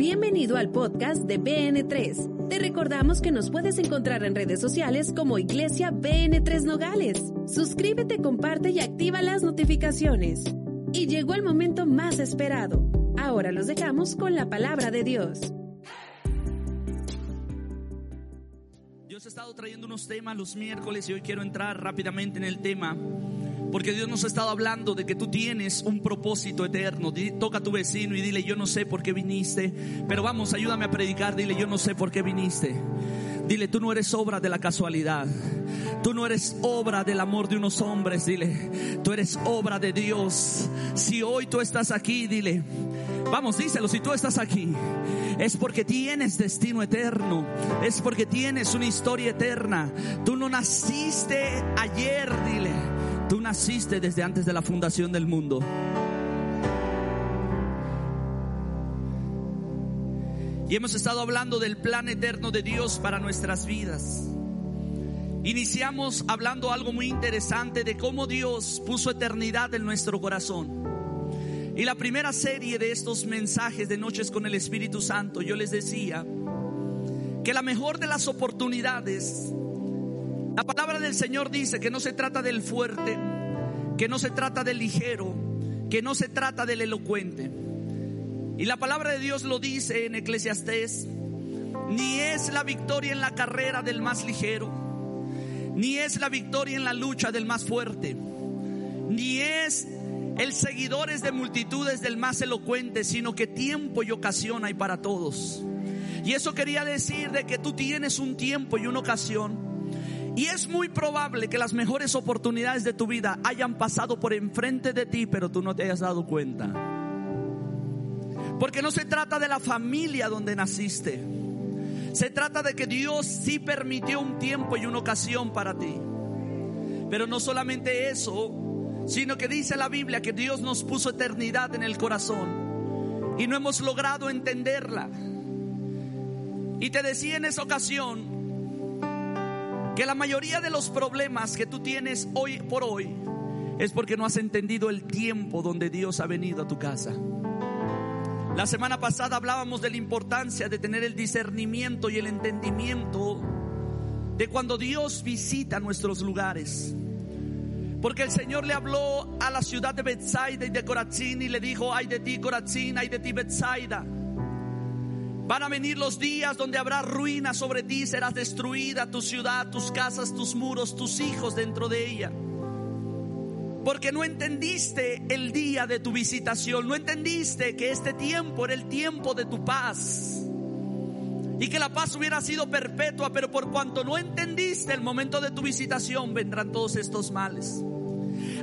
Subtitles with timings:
[0.00, 2.48] Bienvenido al podcast de BN3.
[2.48, 7.22] Te recordamos que nos puedes encontrar en redes sociales como Iglesia BN3 Nogales.
[7.46, 10.42] Suscríbete, comparte y activa las notificaciones.
[10.94, 12.82] Y llegó el momento más esperado.
[13.18, 15.52] Ahora los dejamos con la palabra de Dios.
[19.06, 22.60] Dios ha estado trayendo unos temas los miércoles y hoy quiero entrar rápidamente en el
[22.60, 22.96] tema
[23.70, 27.12] porque Dios nos ha estado hablando de que tú tienes un propósito eterno.
[27.38, 29.72] Toca a tu vecino y dile, yo no sé por qué viniste,
[30.08, 32.74] pero vamos, ayúdame a predicar, dile, yo no sé por qué viniste.
[33.46, 35.26] Dile, tú no eres obra de la casualidad.
[36.02, 38.98] Tú no eres obra del amor de unos hombres, dile.
[39.02, 40.68] Tú eres obra de Dios.
[40.94, 42.62] Si hoy tú estás aquí, dile.
[43.30, 44.72] Vamos, díselo, si tú estás aquí,
[45.38, 47.46] es porque tienes destino eterno,
[47.82, 49.90] es porque tienes una historia eterna.
[50.24, 52.89] Tú no naciste ayer, dile.
[53.30, 55.60] Tú naciste desde antes de la fundación del mundo.
[60.68, 64.24] Y hemos estado hablando del plan eterno de Dios para nuestras vidas.
[65.44, 70.82] Iniciamos hablando algo muy interesante de cómo Dios puso eternidad en nuestro corazón.
[71.76, 75.70] Y la primera serie de estos mensajes de Noches con el Espíritu Santo, yo les
[75.70, 76.26] decía
[77.44, 79.52] que la mejor de las oportunidades
[80.56, 83.16] la palabra del Señor dice que no se trata del fuerte,
[83.96, 85.34] que no se trata del ligero,
[85.88, 87.50] que no se trata del elocuente.
[88.58, 91.06] Y la palabra de Dios lo dice en Eclesiastés,
[91.88, 94.70] ni es la victoria en la carrera del más ligero,
[95.74, 98.14] ni es la victoria en la lucha del más fuerte,
[99.08, 99.86] ni es
[100.36, 105.62] el seguidores de multitudes del más elocuente, sino que tiempo y ocasión hay para todos.
[106.24, 109.69] Y eso quería decir de que tú tienes un tiempo y una ocasión
[110.36, 114.92] y es muy probable que las mejores oportunidades de tu vida hayan pasado por enfrente
[114.92, 116.72] de ti, pero tú no te hayas dado cuenta.
[118.58, 121.24] Porque no se trata de la familia donde naciste.
[122.12, 125.94] Se trata de que Dios sí permitió un tiempo y una ocasión para ti.
[127.10, 131.82] Pero no solamente eso, sino que dice la Biblia que Dios nos puso eternidad en
[131.82, 135.08] el corazón y no hemos logrado entenderla.
[136.80, 138.29] Y te decía en esa ocasión
[139.96, 143.14] que la mayoría de los problemas que tú tienes hoy por hoy
[143.78, 147.14] es porque no has entendido el tiempo donde Dios ha venido a tu casa.
[148.56, 153.40] La semana pasada hablábamos de la importancia de tener el discernimiento y el entendimiento
[154.36, 156.94] de cuando Dios visita nuestros lugares.
[158.02, 161.60] Porque el Señor le habló a la ciudad de Bethsaida y de Corazín y le
[161.60, 164.04] dijo, ay de ti Corazín, ay de ti Bethsaida.
[165.50, 169.90] Van a venir los días donde habrá ruina sobre ti, serás destruida tu ciudad, tus
[169.90, 172.30] casas, tus muros, tus hijos dentro de ella.
[173.84, 178.88] Porque no entendiste el día de tu visitación, no entendiste que este tiempo era el
[178.88, 180.40] tiempo de tu paz.
[181.58, 185.50] Y que la paz hubiera sido perpetua, pero por cuanto no entendiste el momento de
[185.50, 187.82] tu visitación, vendrán todos estos males.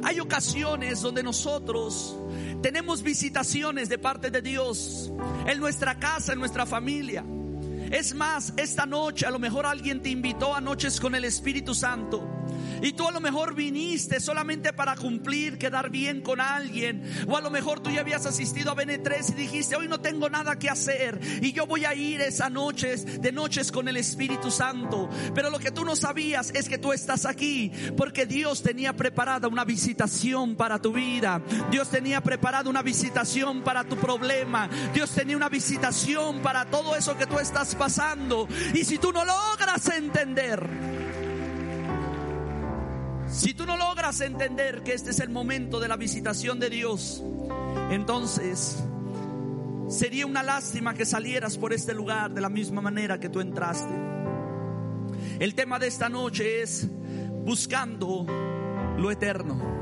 [0.04, 2.16] Hay ocasiones donde nosotros
[2.62, 5.12] tenemos visitaciones de parte de Dios
[5.45, 7.23] en nuestra casa, en nuestra familia.
[7.91, 11.73] Es más, esta noche a lo mejor alguien te invitó a noches con el Espíritu
[11.73, 12.37] Santo.
[12.82, 17.04] Y tú a lo mejor viniste solamente para cumplir, quedar bien con alguien.
[17.28, 20.30] O a lo mejor tú ya habías asistido a BN3 y dijiste, hoy no tengo
[20.30, 21.20] nada que hacer.
[21.42, 25.10] Y yo voy a ir esa noches, de noches con el Espíritu Santo.
[25.34, 29.48] Pero lo que tú no sabías es que tú estás aquí porque Dios tenía preparada
[29.48, 31.42] una visitación para tu vida.
[31.72, 34.70] Dios tenía preparada una visitación para tu problema.
[34.94, 38.48] Dios tenía una visitación para todo eso que tú estás pasando.
[38.74, 40.68] Y si tú no logras entender,
[43.30, 47.24] si tú no logras entender que este es el momento de la visitación de Dios,
[47.92, 48.78] entonces
[49.90, 53.94] sería una lástima que salieras por este lugar de la misma manera que tú entraste.
[55.40, 56.88] El tema de esta noche es
[57.44, 58.26] buscando
[58.98, 59.78] lo eterno.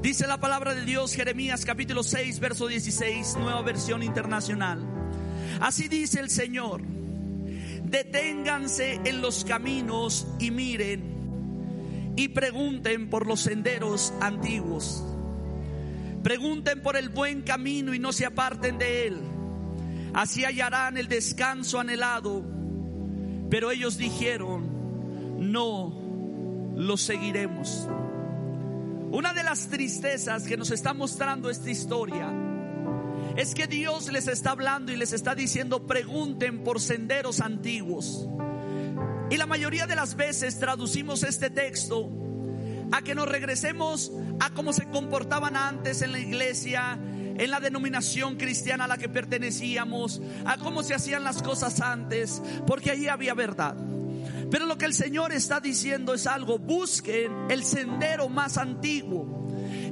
[0.00, 4.80] Dice la palabra de Dios, Jeremías capítulo 6, verso 16, nueva versión internacional.
[5.60, 6.82] Así dice el Señor,
[7.84, 11.15] deténganse en los caminos y miren
[12.16, 15.04] y pregunten por los senderos antiguos.
[16.22, 19.20] Pregunten por el buen camino y no se aparten de él.
[20.14, 22.42] Así hallarán el descanso anhelado.
[23.50, 24.66] Pero ellos dijeron,
[25.52, 27.86] no lo seguiremos.
[29.12, 32.32] Una de las tristezas que nos está mostrando esta historia
[33.36, 38.26] es que Dios les está hablando y les está diciendo, pregunten por senderos antiguos.
[39.30, 42.10] Y la mayoría de las veces traducimos este texto
[42.92, 46.98] a que nos regresemos a cómo se comportaban antes en la iglesia,
[47.36, 52.40] en la denominación cristiana a la que pertenecíamos, a cómo se hacían las cosas antes,
[52.66, 53.76] porque allí había verdad.
[54.50, 59.45] Pero lo que el Señor está diciendo es algo, busquen el sendero más antiguo.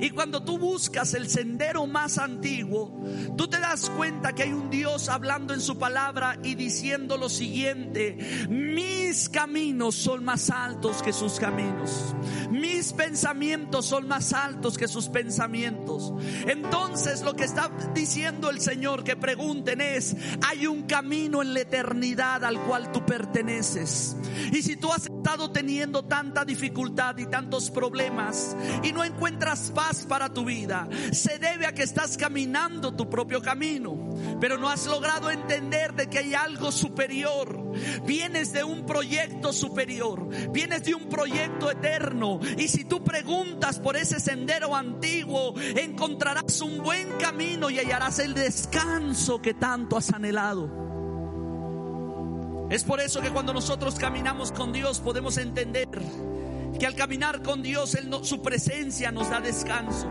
[0.04, 2.92] Y cuando tú buscas el sendero más antiguo,
[3.38, 7.30] tú te das cuenta que hay un Dios hablando en su palabra y diciendo lo
[7.30, 8.18] siguiente,
[8.50, 12.14] mis caminos son más altos que sus caminos,
[12.50, 16.12] mis pensamientos son más altos que sus pensamientos.
[16.48, 20.14] Entonces lo que está diciendo el Señor que pregunten es,
[20.46, 24.18] hay un camino en la eternidad al cual tú perteneces.
[24.52, 30.04] Y si tú has estado teniendo tanta dificultad y tantos problemas y no encuentras paz,
[30.06, 33.96] para tu vida se debe a que estás caminando tu propio camino,
[34.38, 37.72] pero no has logrado entender de que hay algo superior.
[38.04, 43.96] Vienes de un proyecto superior, vienes de un proyecto eterno y si tú preguntas por
[43.96, 50.93] ese sendero antiguo, encontrarás un buen camino y hallarás el descanso que tanto has anhelado.
[52.74, 55.88] Es por eso que cuando nosotros caminamos con Dios podemos entender
[56.76, 60.08] que al caminar con Dios, su presencia nos da descanso.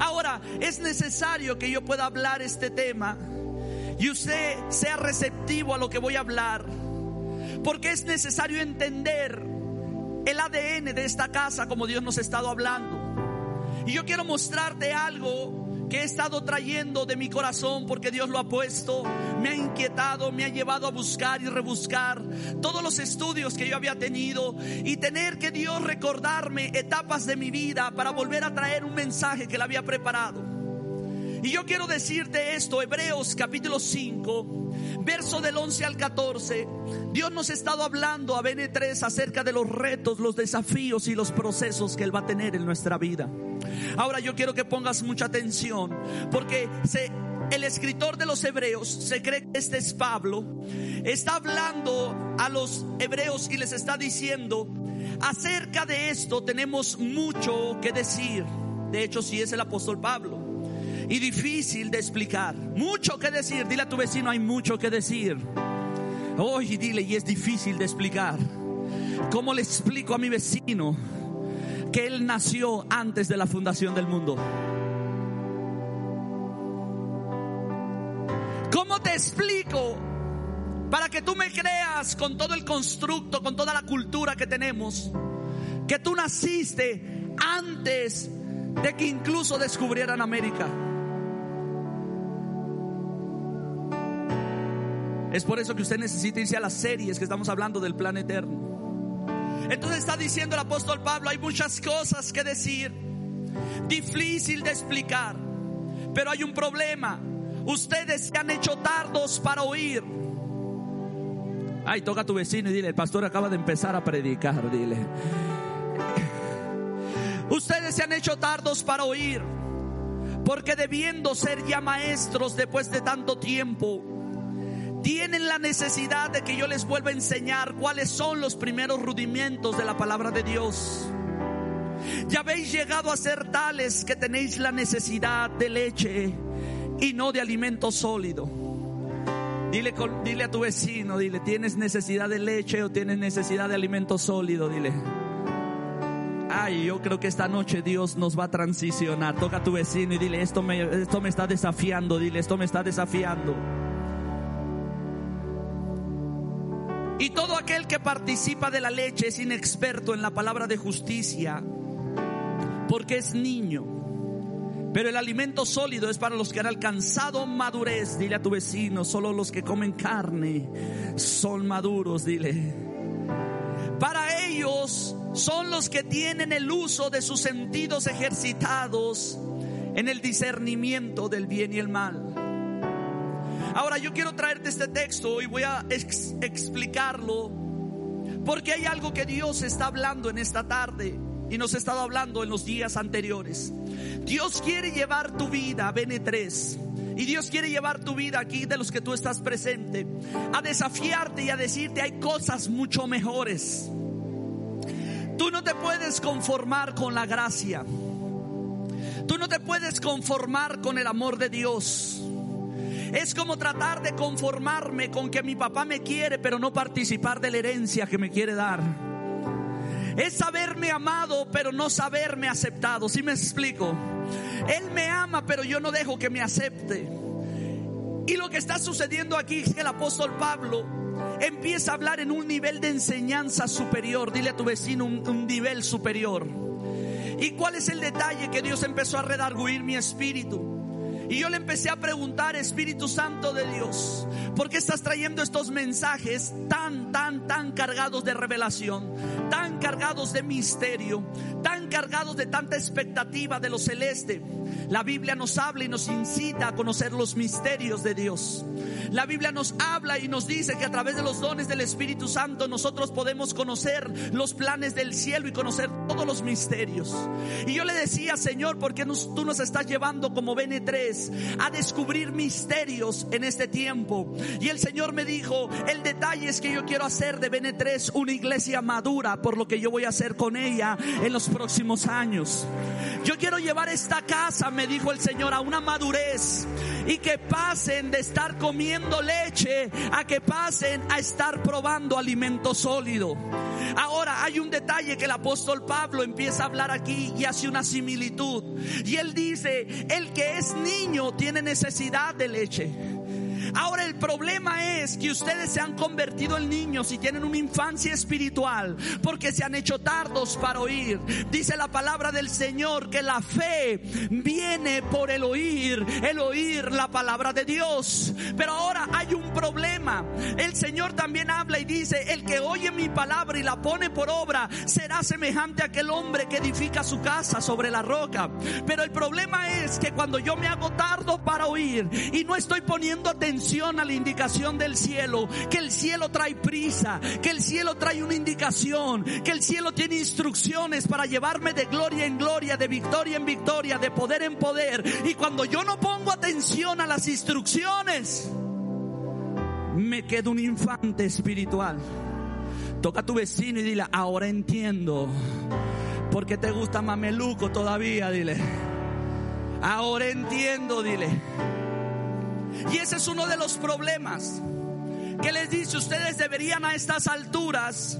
[0.00, 3.16] Ahora, es necesario que yo pueda hablar este tema
[3.96, 6.66] y usted sea receptivo a lo que voy a hablar,
[7.62, 9.40] porque es necesario entender
[10.26, 13.84] el ADN de esta casa como Dios nos ha estado hablando.
[13.86, 15.63] Y yo quiero mostrarte algo
[15.96, 19.02] he estado trayendo de mi corazón porque Dios lo ha puesto,
[19.40, 22.22] me ha inquietado, me ha llevado a buscar y rebuscar
[22.60, 24.54] todos los estudios que yo había tenido
[24.84, 29.46] y tener que Dios recordarme etapas de mi vida para volver a traer un mensaje
[29.46, 30.53] que Él había preparado.
[31.44, 34.70] Y yo quiero decirte esto, Hebreos capítulo 5,
[35.00, 36.66] verso del 11 al 14.
[37.12, 41.32] Dios nos ha estado hablando a BN3 acerca de los retos, los desafíos y los
[41.32, 43.28] procesos que Él va a tener en nuestra vida.
[43.98, 45.94] Ahora yo quiero que pongas mucha atención,
[46.30, 46.66] porque
[47.50, 50.62] el escritor de los hebreos, se cree que este es Pablo,
[51.04, 54.66] está hablando a los hebreos y les está diciendo,
[55.20, 58.46] acerca de esto tenemos mucho que decir.
[58.90, 60.53] De hecho, sí es el apóstol Pablo
[61.08, 62.54] y difícil de explicar.
[62.54, 63.66] Mucho que decir.
[63.66, 65.36] Dile a tu vecino, hay mucho que decir.
[66.38, 68.38] Oye, dile, y es difícil de explicar.
[69.30, 70.96] ¿Cómo le explico a mi vecino
[71.92, 74.36] que él nació antes de la fundación del mundo?
[78.72, 79.96] ¿Cómo te explico
[80.90, 85.12] para que tú me creas con todo el constructo, con toda la cultura que tenemos,
[85.86, 88.30] que tú naciste antes
[88.82, 90.66] de que incluso descubrieran América?
[95.34, 98.16] Es por eso que usted necesita irse a las series que estamos hablando del plan
[98.16, 99.66] eterno.
[99.68, 102.92] Entonces está diciendo el apóstol Pablo, hay muchas cosas que decir,
[103.88, 105.34] difícil de explicar,
[106.14, 107.18] pero hay un problema.
[107.66, 110.04] Ustedes se han hecho tardos para oír.
[111.84, 114.98] Ay, toca a tu vecino y dile, el pastor acaba de empezar a predicar, dile.
[117.50, 119.42] Ustedes se han hecho tardos para oír,
[120.44, 124.14] porque debiendo ser ya maestros después de tanto tiempo,
[125.04, 129.76] tienen la necesidad de que yo les vuelva a enseñar cuáles son los primeros rudimentos
[129.76, 131.06] de la palabra de Dios.
[132.28, 136.34] Ya habéis llegado a ser tales que tenéis la necesidad de leche
[137.00, 138.48] y no de alimento sólido.
[139.70, 139.92] Dile,
[140.24, 144.70] dile a tu vecino, dile, ¿tienes necesidad de leche o tienes necesidad de alimento sólido?
[144.70, 144.92] Dile.
[146.48, 149.34] Ay, yo creo que esta noche Dios nos va a transicionar.
[149.34, 152.64] Toca a tu vecino y dile, esto me, esto me está desafiando, dile, esto me
[152.64, 153.54] está desafiando.
[157.18, 161.62] Y todo aquel que participa de la leche es inexperto en la palabra de justicia,
[162.88, 163.94] porque es niño.
[164.92, 168.18] Pero el alimento sólido es para los que han alcanzado madurez.
[168.18, 170.68] Dile a tu vecino, solo los que comen carne
[171.16, 172.74] son maduros, dile.
[173.98, 179.38] Para ellos son los que tienen el uso de sus sentidos ejercitados
[179.96, 182.33] en el discernimiento del bien y el mal.
[183.74, 187.50] Ahora yo quiero traerte este texto y voy a explicarlo
[188.44, 191.18] porque hay algo que Dios está hablando en esta tarde
[191.50, 193.72] y nos ha estado hablando en los días anteriores.
[194.24, 196.78] Dios quiere llevar tu vida, Bene 3.
[197.16, 200.06] Y Dios quiere llevar tu vida aquí de los que tú estás presente
[200.52, 203.90] a desafiarte y a decirte hay cosas mucho mejores.
[205.38, 207.84] Tú no te puedes conformar con la gracia.
[209.26, 212.20] Tú no te puedes conformar con el amor de Dios.
[213.14, 217.52] Es como tratar de conformarme con que mi papá me quiere, pero no participar de
[217.52, 218.80] la herencia que me quiere dar.
[220.16, 223.08] Es saberme amado, pero no saberme aceptado.
[223.08, 223.94] ¿Sí me explico?
[224.68, 227.08] Él me ama, pero yo no dejo que me acepte.
[228.26, 230.84] Y lo que está sucediendo aquí es que el apóstol Pablo
[231.40, 234.32] empieza a hablar en un nivel de enseñanza superior.
[234.32, 236.48] Dile a tu vecino un, un nivel superior.
[237.38, 240.73] ¿Y cuál es el detalle que Dios empezó a redarguir mi espíritu?
[241.28, 244.26] Y yo le empecé a preguntar, Espíritu Santo de Dios,
[244.56, 249.14] ¿por qué estás trayendo estos mensajes tan, tan, tan cargados de revelación,
[249.50, 251.24] tan cargados de misterio,
[251.62, 254.42] tan cargados de tanta expectativa de lo celeste?
[254.88, 258.64] La Biblia nos habla y nos incita a conocer los misterios de Dios.
[259.10, 262.28] La Biblia nos habla y nos dice que a través de los dones del Espíritu
[262.28, 267.14] Santo nosotros podemos conocer los planes del cielo y conocer todos los misterios.
[267.66, 270.54] Y yo le decía, Señor, ¿por qué tú nos estás llevando como
[271.14, 274.34] BN3 a descubrir misterios en este tiempo.
[274.60, 278.32] Y el Señor me dijo, el detalle es que yo quiero hacer de BN3 una
[278.32, 282.66] iglesia madura por lo que yo voy a hacer con ella en los próximos años.
[283.24, 286.66] Yo quiero llevar esta casa, me dijo el Señor, a una madurez
[287.06, 293.36] y que pasen de estar comiendo leche a que pasen a estar probando alimento sólido.
[293.96, 297.82] Ahora hay un detalle que el apóstol Pablo empieza a hablar aquí y hace una
[297.82, 298.78] similitud.
[299.04, 301.03] Y él dice, el que es niño
[301.36, 302.90] tiene necesidad de leche
[303.74, 308.14] Ahora el problema es que ustedes se han convertido en niños y tienen una infancia
[308.14, 311.20] espiritual porque se han hecho tardos para oír.
[311.50, 314.00] Dice la palabra del Señor que la fe
[314.30, 318.32] viene por el oír, el oír la palabra de Dios.
[318.56, 320.24] Pero ahora hay un problema.
[320.56, 324.30] El Señor también habla y dice, el que oye mi palabra y la pone por
[324.30, 328.50] obra será semejante a aquel hombre que edifica su casa sobre la roca.
[328.86, 332.80] Pero el problema es que cuando yo me hago tardo para oír y no estoy
[332.80, 337.94] poniendo atención, a la indicación del cielo, que el cielo trae prisa, que el cielo
[337.94, 342.88] trae una indicación, que el cielo tiene instrucciones para llevarme de gloria en gloria, de
[342.88, 345.02] victoria en victoria, de poder en poder.
[345.24, 348.50] Y cuando yo no pongo atención a las instrucciones,
[349.96, 351.98] me quedo un infante espiritual.
[353.00, 355.26] Toca a tu vecino y dile, ahora entiendo.
[356.30, 358.30] ¿Por qué te gusta mameluco todavía?
[358.30, 358.58] Dile.
[359.80, 361.28] Ahora entiendo, dile.
[362.92, 364.60] Y ese es uno de los problemas
[365.42, 368.18] que les dice, ustedes deberían a estas alturas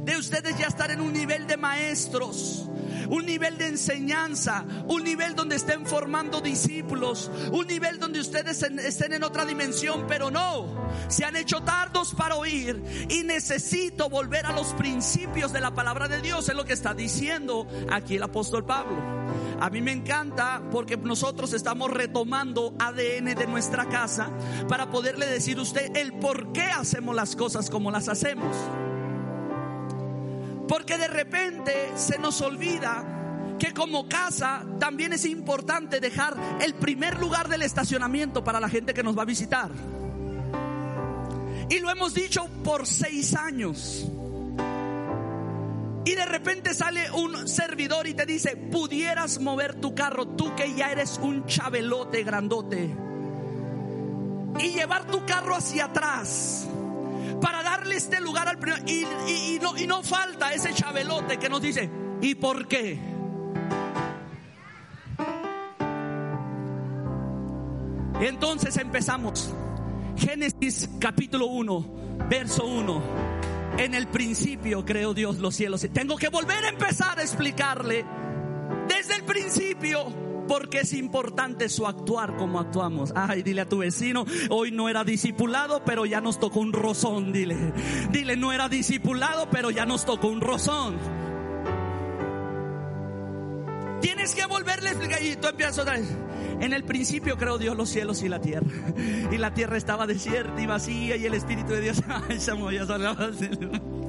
[0.00, 2.68] de ustedes ya estar en un nivel de maestros,
[3.08, 9.12] un nivel de enseñanza, un nivel donde estén formando discípulos, un nivel donde ustedes estén
[9.12, 14.52] en otra dimensión, pero no, se han hecho tardos para oír y necesito volver a
[14.52, 18.64] los principios de la palabra de Dios, es lo que está diciendo aquí el apóstol
[18.64, 19.18] Pablo.
[19.60, 24.30] A mí me encanta porque nosotros estamos retomando ADN de nuestra casa
[24.68, 28.56] para poderle decir a usted el por qué hacemos las cosas como las hacemos.
[30.68, 37.18] Porque de repente se nos olvida que como casa también es importante dejar el primer
[37.18, 39.70] lugar del estacionamiento para la gente que nos va a visitar.
[41.70, 44.06] Y lo hemos dicho por seis años.
[46.04, 50.74] Y de repente sale un servidor y te dice, pudieras mover tu carro, tú que
[50.74, 52.94] ya eres un chabelote grandote.
[54.60, 56.66] Y llevar tu carro hacia atrás
[57.40, 58.82] para darle este lugar al primer.
[58.88, 61.90] Y, no, y no falta ese chabelote que nos dice,
[62.20, 62.98] ¿y por qué?
[68.20, 69.52] Entonces empezamos.
[70.16, 73.02] Génesis capítulo 1, verso 1.
[73.78, 75.86] En el principio creó Dios los cielos.
[75.92, 78.04] Tengo que volver a empezar a explicarle
[78.88, 83.12] desde el principio porque es importante su actuar como actuamos.
[83.14, 87.32] Ay, dile a tu vecino, hoy no era discipulado, pero ya nos tocó un rozón,
[87.32, 87.72] dile.
[88.10, 90.96] Dile, no era discipulado, pero ya nos tocó un rozón.
[94.00, 94.90] Tienes que volverle
[95.20, 96.08] y tú empiezas otra vez.
[96.60, 98.66] En el principio creó Dios los cielos y la tierra.
[99.30, 102.84] Y la tierra estaba desierta y vacía y el Espíritu de Dios ay, se movía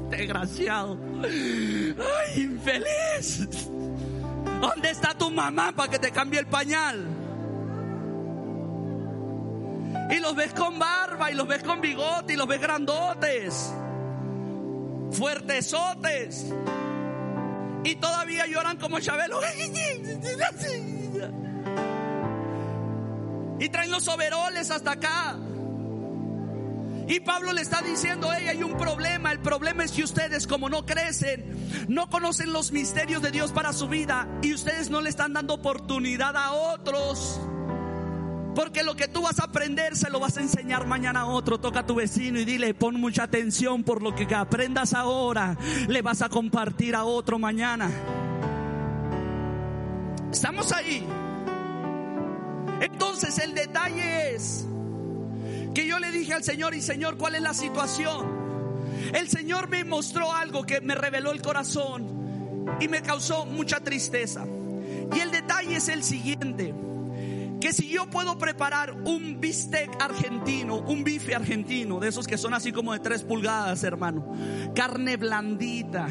[0.10, 0.98] Desgraciado.
[1.24, 3.70] Ay, infeliz.
[4.62, 7.08] ¿Dónde está tu mamá para que te cambie el pañal?
[10.10, 13.72] Y los ves con barba y los ves con bigote y los ves grandotes.
[15.12, 16.46] Fuertesotes.
[17.84, 19.40] Y todavía lloran como Chabelo.
[23.62, 25.36] Y traen los overoles hasta acá.
[27.10, 29.32] Y Pablo le está diciendo, hey, hay un problema.
[29.32, 31.44] El problema es que ustedes como no crecen,
[31.88, 35.56] no conocen los misterios de Dios para su vida y ustedes no le están dando
[35.56, 37.42] oportunidad a otros.
[38.54, 41.60] Porque lo que tú vas a aprender se lo vas a enseñar mañana a otro.
[41.60, 45.58] Toca a tu vecino y dile, pon mucha atención por lo que aprendas ahora.
[45.88, 47.90] Le vas a compartir a otro mañana.
[50.32, 51.08] Estamos ahí.
[52.82, 54.68] Entonces el detalle es
[55.80, 58.28] que yo le dije al Señor y Señor, ¿cuál es la situación?
[59.14, 64.46] El Señor me mostró algo que me reveló el corazón y me causó mucha tristeza.
[65.16, 66.74] Y el detalle es el siguiente
[67.62, 72.54] que si yo puedo preparar un bistec argentino, un bife argentino, de esos que son
[72.54, 74.34] así como de tres pulgadas, hermano,
[74.76, 76.08] carne blandita,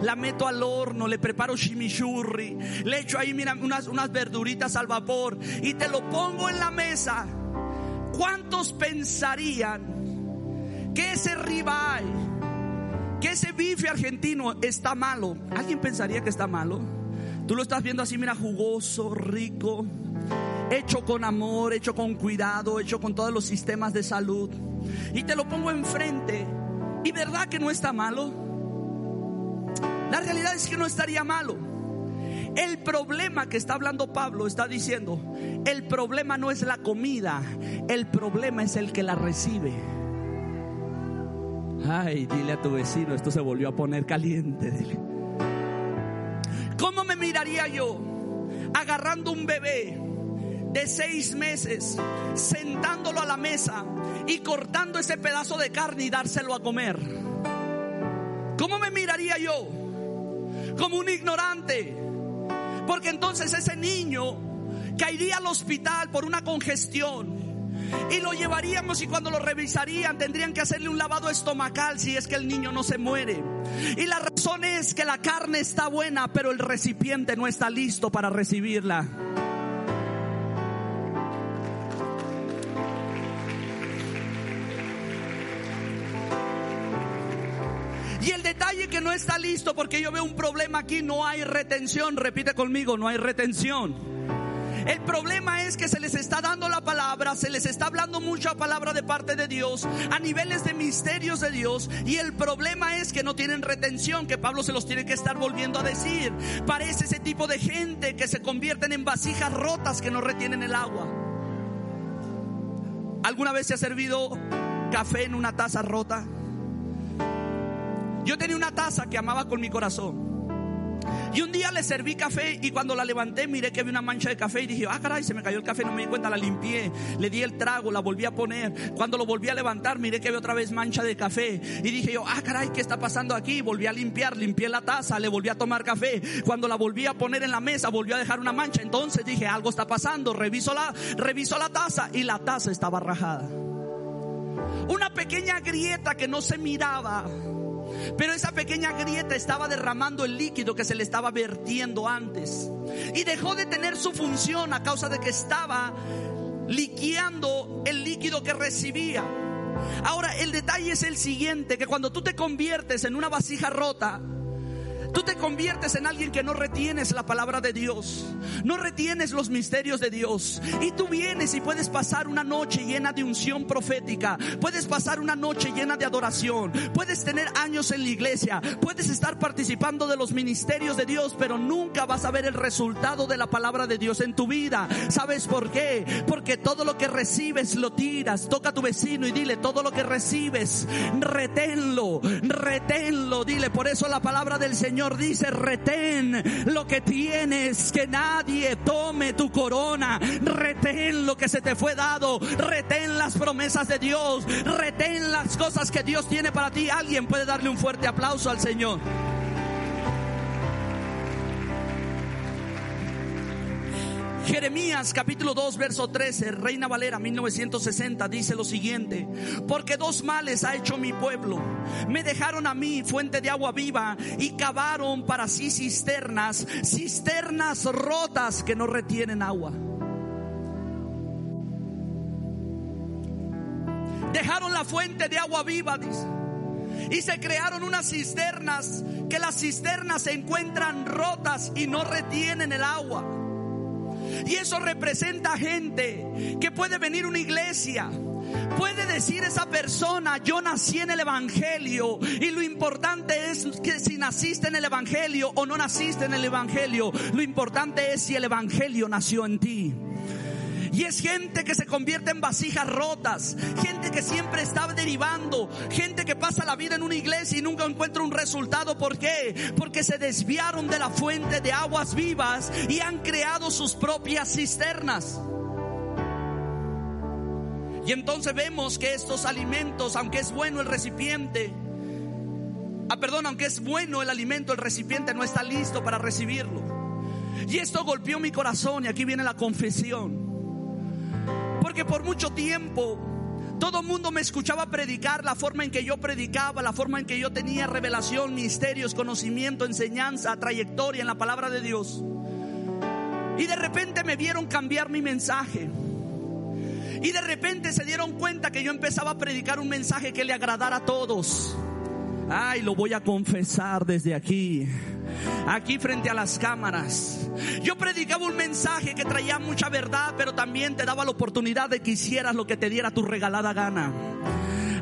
[0.00, 4.86] la meto al horno, le preparo chimichurri, le echo ahí, mira, unas, unas verduritas al
[4.86, 7.26] vapor y te lo pongo en la mesa,
[8.18, 12.12] ¿cuántos pensarían que ese ribeye,
[13.20, 15.36] que ese bife argentino está malo?
[15.56, 16.80] ¿Alguien pensaría que está malo?
[17.46, 19.86] Tú lo estás viendo así, mira, jugoso, rico
[20.70, 24.50] hecho con amor, hecho con cuidado, hecho con todos los sistemas de salud.
[25.14, 26.46] Y te lo pongo enfrente.
[27.04, 28.32] ¿Y verdad que no está malo?
[30.10, 31.67] La realidad es que no estaría malo.
[32.56, 35.20] El problema que está hablando Pablo está diciendo,
[35.64, 37.42] el problema no es la comida,
[37.88, 39.72] el problema es el que la recibe.
[41.88, 44.72] Ay, dile a tu vecino, esto se volvió a poner caliente.
[46.78, 48.00] ¿Cómo me miraría yo
[48.74, 49.98] agarrando un bebé
[50.72, 51.98] de seis meses,
[52.34, 53.84] sentándolo a la mesa
[54.26, 56.98] y cortando ese pedazo de carne y dárselo a comer.
[58.58, 59.68] ¿Cómo me miraría yo?
[60.76, 62.07] Como un ignorante.
[62.88, 67.36] Porque entonces ese niño caería al hospital por una congestión.
[68.10, 72.26] Y lo llevaríamos y cuando lo revisarían tendrían que hacerle un lavado estomacal si es
[72.26, 73.44] que el niño no se muere.
[73.98, 78.10] Y la razón es que la carne está buena, pero el recipiente no está listo
[78.10, 79.06] para recibirla.
[89.18, 92.16] Está listo porque yo veo un problema aquí, no hay retención.
[92.16, 93.96] Repite conmigo, no hay retención.
[94.86, 98.54] El problema es que se les está dando la palabra, se les está hablando mucha
[98.54, 103.12] palabra de parte de Dios a niveles de misterios de Dios y el problema es
[103.12, 106.32] que no tienen retención, que Pablo se los tiene que estar volviendo a decir.
[106.64, 110.74] Parece ese tipo de gente que se convierten en vasijas rotas que no retienen el
[110.74, 111.06] agua.
[113.24, 114.38] ¿Alguna vez se ha servido
[114.92, 116.24] café en una taza rota?
[118.28, 121.00] Yo tenía una taza que amaba con mi corazón.
[121.32, 124.28] Y un día le serví café y cuando la levanté miré que había una mancha
[124.28, 126.28] de café y dije, ah caray, se me cayó el café, no me di cuenta,
[126.28, 128.92] la limpié, le di el trago, la volví a poner.
[128.94, 132.12] Cuando lo volví a levantar miré que había otra vez mancha de café y dije
[132.12, 133.62] yo, ah caray, ¿qué está pasando aquí?
[133.62, 136.20] Volví a limpiar, limpié la taza, le volví a tomar café.
[136.44, 138.82] Cuando la volví a poner en la mesa volvió a dejar una mancha.
[138.82, 143.48] Entonces dije, algo está pasando, reviso la, reviso la taza y la taza estaba rajada.
[144.86, 147.24] Una pequeña grieta que no se miraba
[148.16, 152.70] pero esa pequeña grieta estaba derramando el líquido que se le estaba vertiendo antes.
[153.14, 155.94] Y dejó de tener su función a causa de que estaba
[156.68, 159.24] liqueando el líquido que recibía.
[160.04, 164.20] Ahora, el detalle es el siguiente, que cuando tú te conviertes en una vasija rota,
[165.12, 168.26] Tú te conviertes en alguien que no retienes la palabra de Dios,
[168.64, 170.60] no retienes los misterios de Dios.
[170.80, 175.34] Y tú vienes y puedes pasar una noche llena de unción profética, puedes pasar una
[175.34, 180.32] noche llena de adoración, puedes tener años en la iglesia, puedes estar participando de los
[180.32, 184.20] ministerios de Dios, pero nunca vas a ver el resultado de la palabra de Dios
[184.20, 184.88] en tu vida.
[185.08, 186.24] ¿Sabes por qué?
[186.26, 188.48] Porque todo lo que recibes lo tiras.
[188.48, 190.86] Toca a tu vecino y dile, todo lo que recibes,
[191.18, 193.44] reténlo, reténlo.
[193.44, 199.32] Dile, por eso la palabra del Señor dice, retén lo que tienes, que nadie tome
[199.32, 205.30] tu corona, retén lo que se te fue dado, retén las promesas de Dios, retén
[205.30, 206.90] las cosas que Dios tiene para ti.
[206.90, 208.98] Alguien puede darle un fuerte aplauso al Señor.
[214.48, 219.28] Jeremías capítulo 2 verso 13, Reina Valera 1960 dice lo siguiente,
[219.68, 221.62] porque dos males ha hecho mi pueblo.
[222.08, 228.62] Me dejaron a mí fuente de agua viva y cavaron para sí cisternas, cisternas rotas
[228.62, 229.70] que no retienen agua.
[234.32, 236.26] Dejaron la fuente de agua viva, dice.
[237.10, 242.82] Y se crearon unas cisternas, que las cisternas se encuentran rotas y no retienen el
[242.82, 243.38] agua.
[244.46, 248.10] Y eso representa gente que puede venir a una iglesia.
[248.76, 254.16] Puede decir esa persona, yo nací en el Evangelio y lo importante es que si
[254.18, 258.44] naciste en el Evangelio o no naciste en el Evangelio, lo importante es si el
[258.44, 259.94] Evangelio nació en ti.
[260.92, 266.24] Y es gente que se convierte en vasijas rotas, gente que siempre está derivando, gente
[266.24, 268.96] que pasa la vida en una iglesia y nunca encuentra un resultado.
[268.96, 269.72] ¿Por qué?
[269.76, 275.40] Porque se desviaron de la fuente de aguas vivas y han creado sus propias cisternas.
[278.06, 281.74] Y entonces vemos que estos alimentos, aunque es bueno el recipiente,
[283.10, 286.82] ah, perdón, aunque es bueno el alimento, el recipiente no está listo para recibirlo.
[287.68, 290.47] Y esto golpeó mi corazón y aquí viene la confesión.
[292.04, 293.18] Por mucho tiempo
[293.78, 297.26] todo el mundo me escuchaba predicar la forma en que yo predicaba, la forma en
[297.26, 302.24] que yo tenía revelación, misterios, conocimiento, enseñanza, trayectoria en la palabra de Dios.
[303.56, 305.88] Y de repente me vieron cambiar mi mensaje.
[307.22, 310.52] Y de repente se dieron cuenta que yo empezaba a predicar un mensaje que le
[310.52, 311.76] agradara a todos.
[312.50, 314.88] Ay, lo voy a confesar desde aquí.
[315.66, 317.48] Aquí frente a las cámaras.
[317.82, 322.00] Yo predicaba un mensaje que traía mucha verdad, pero también te daba la oportunidad de
[322.00, 324.12] que hicieras lo que te diera tu regalada gana.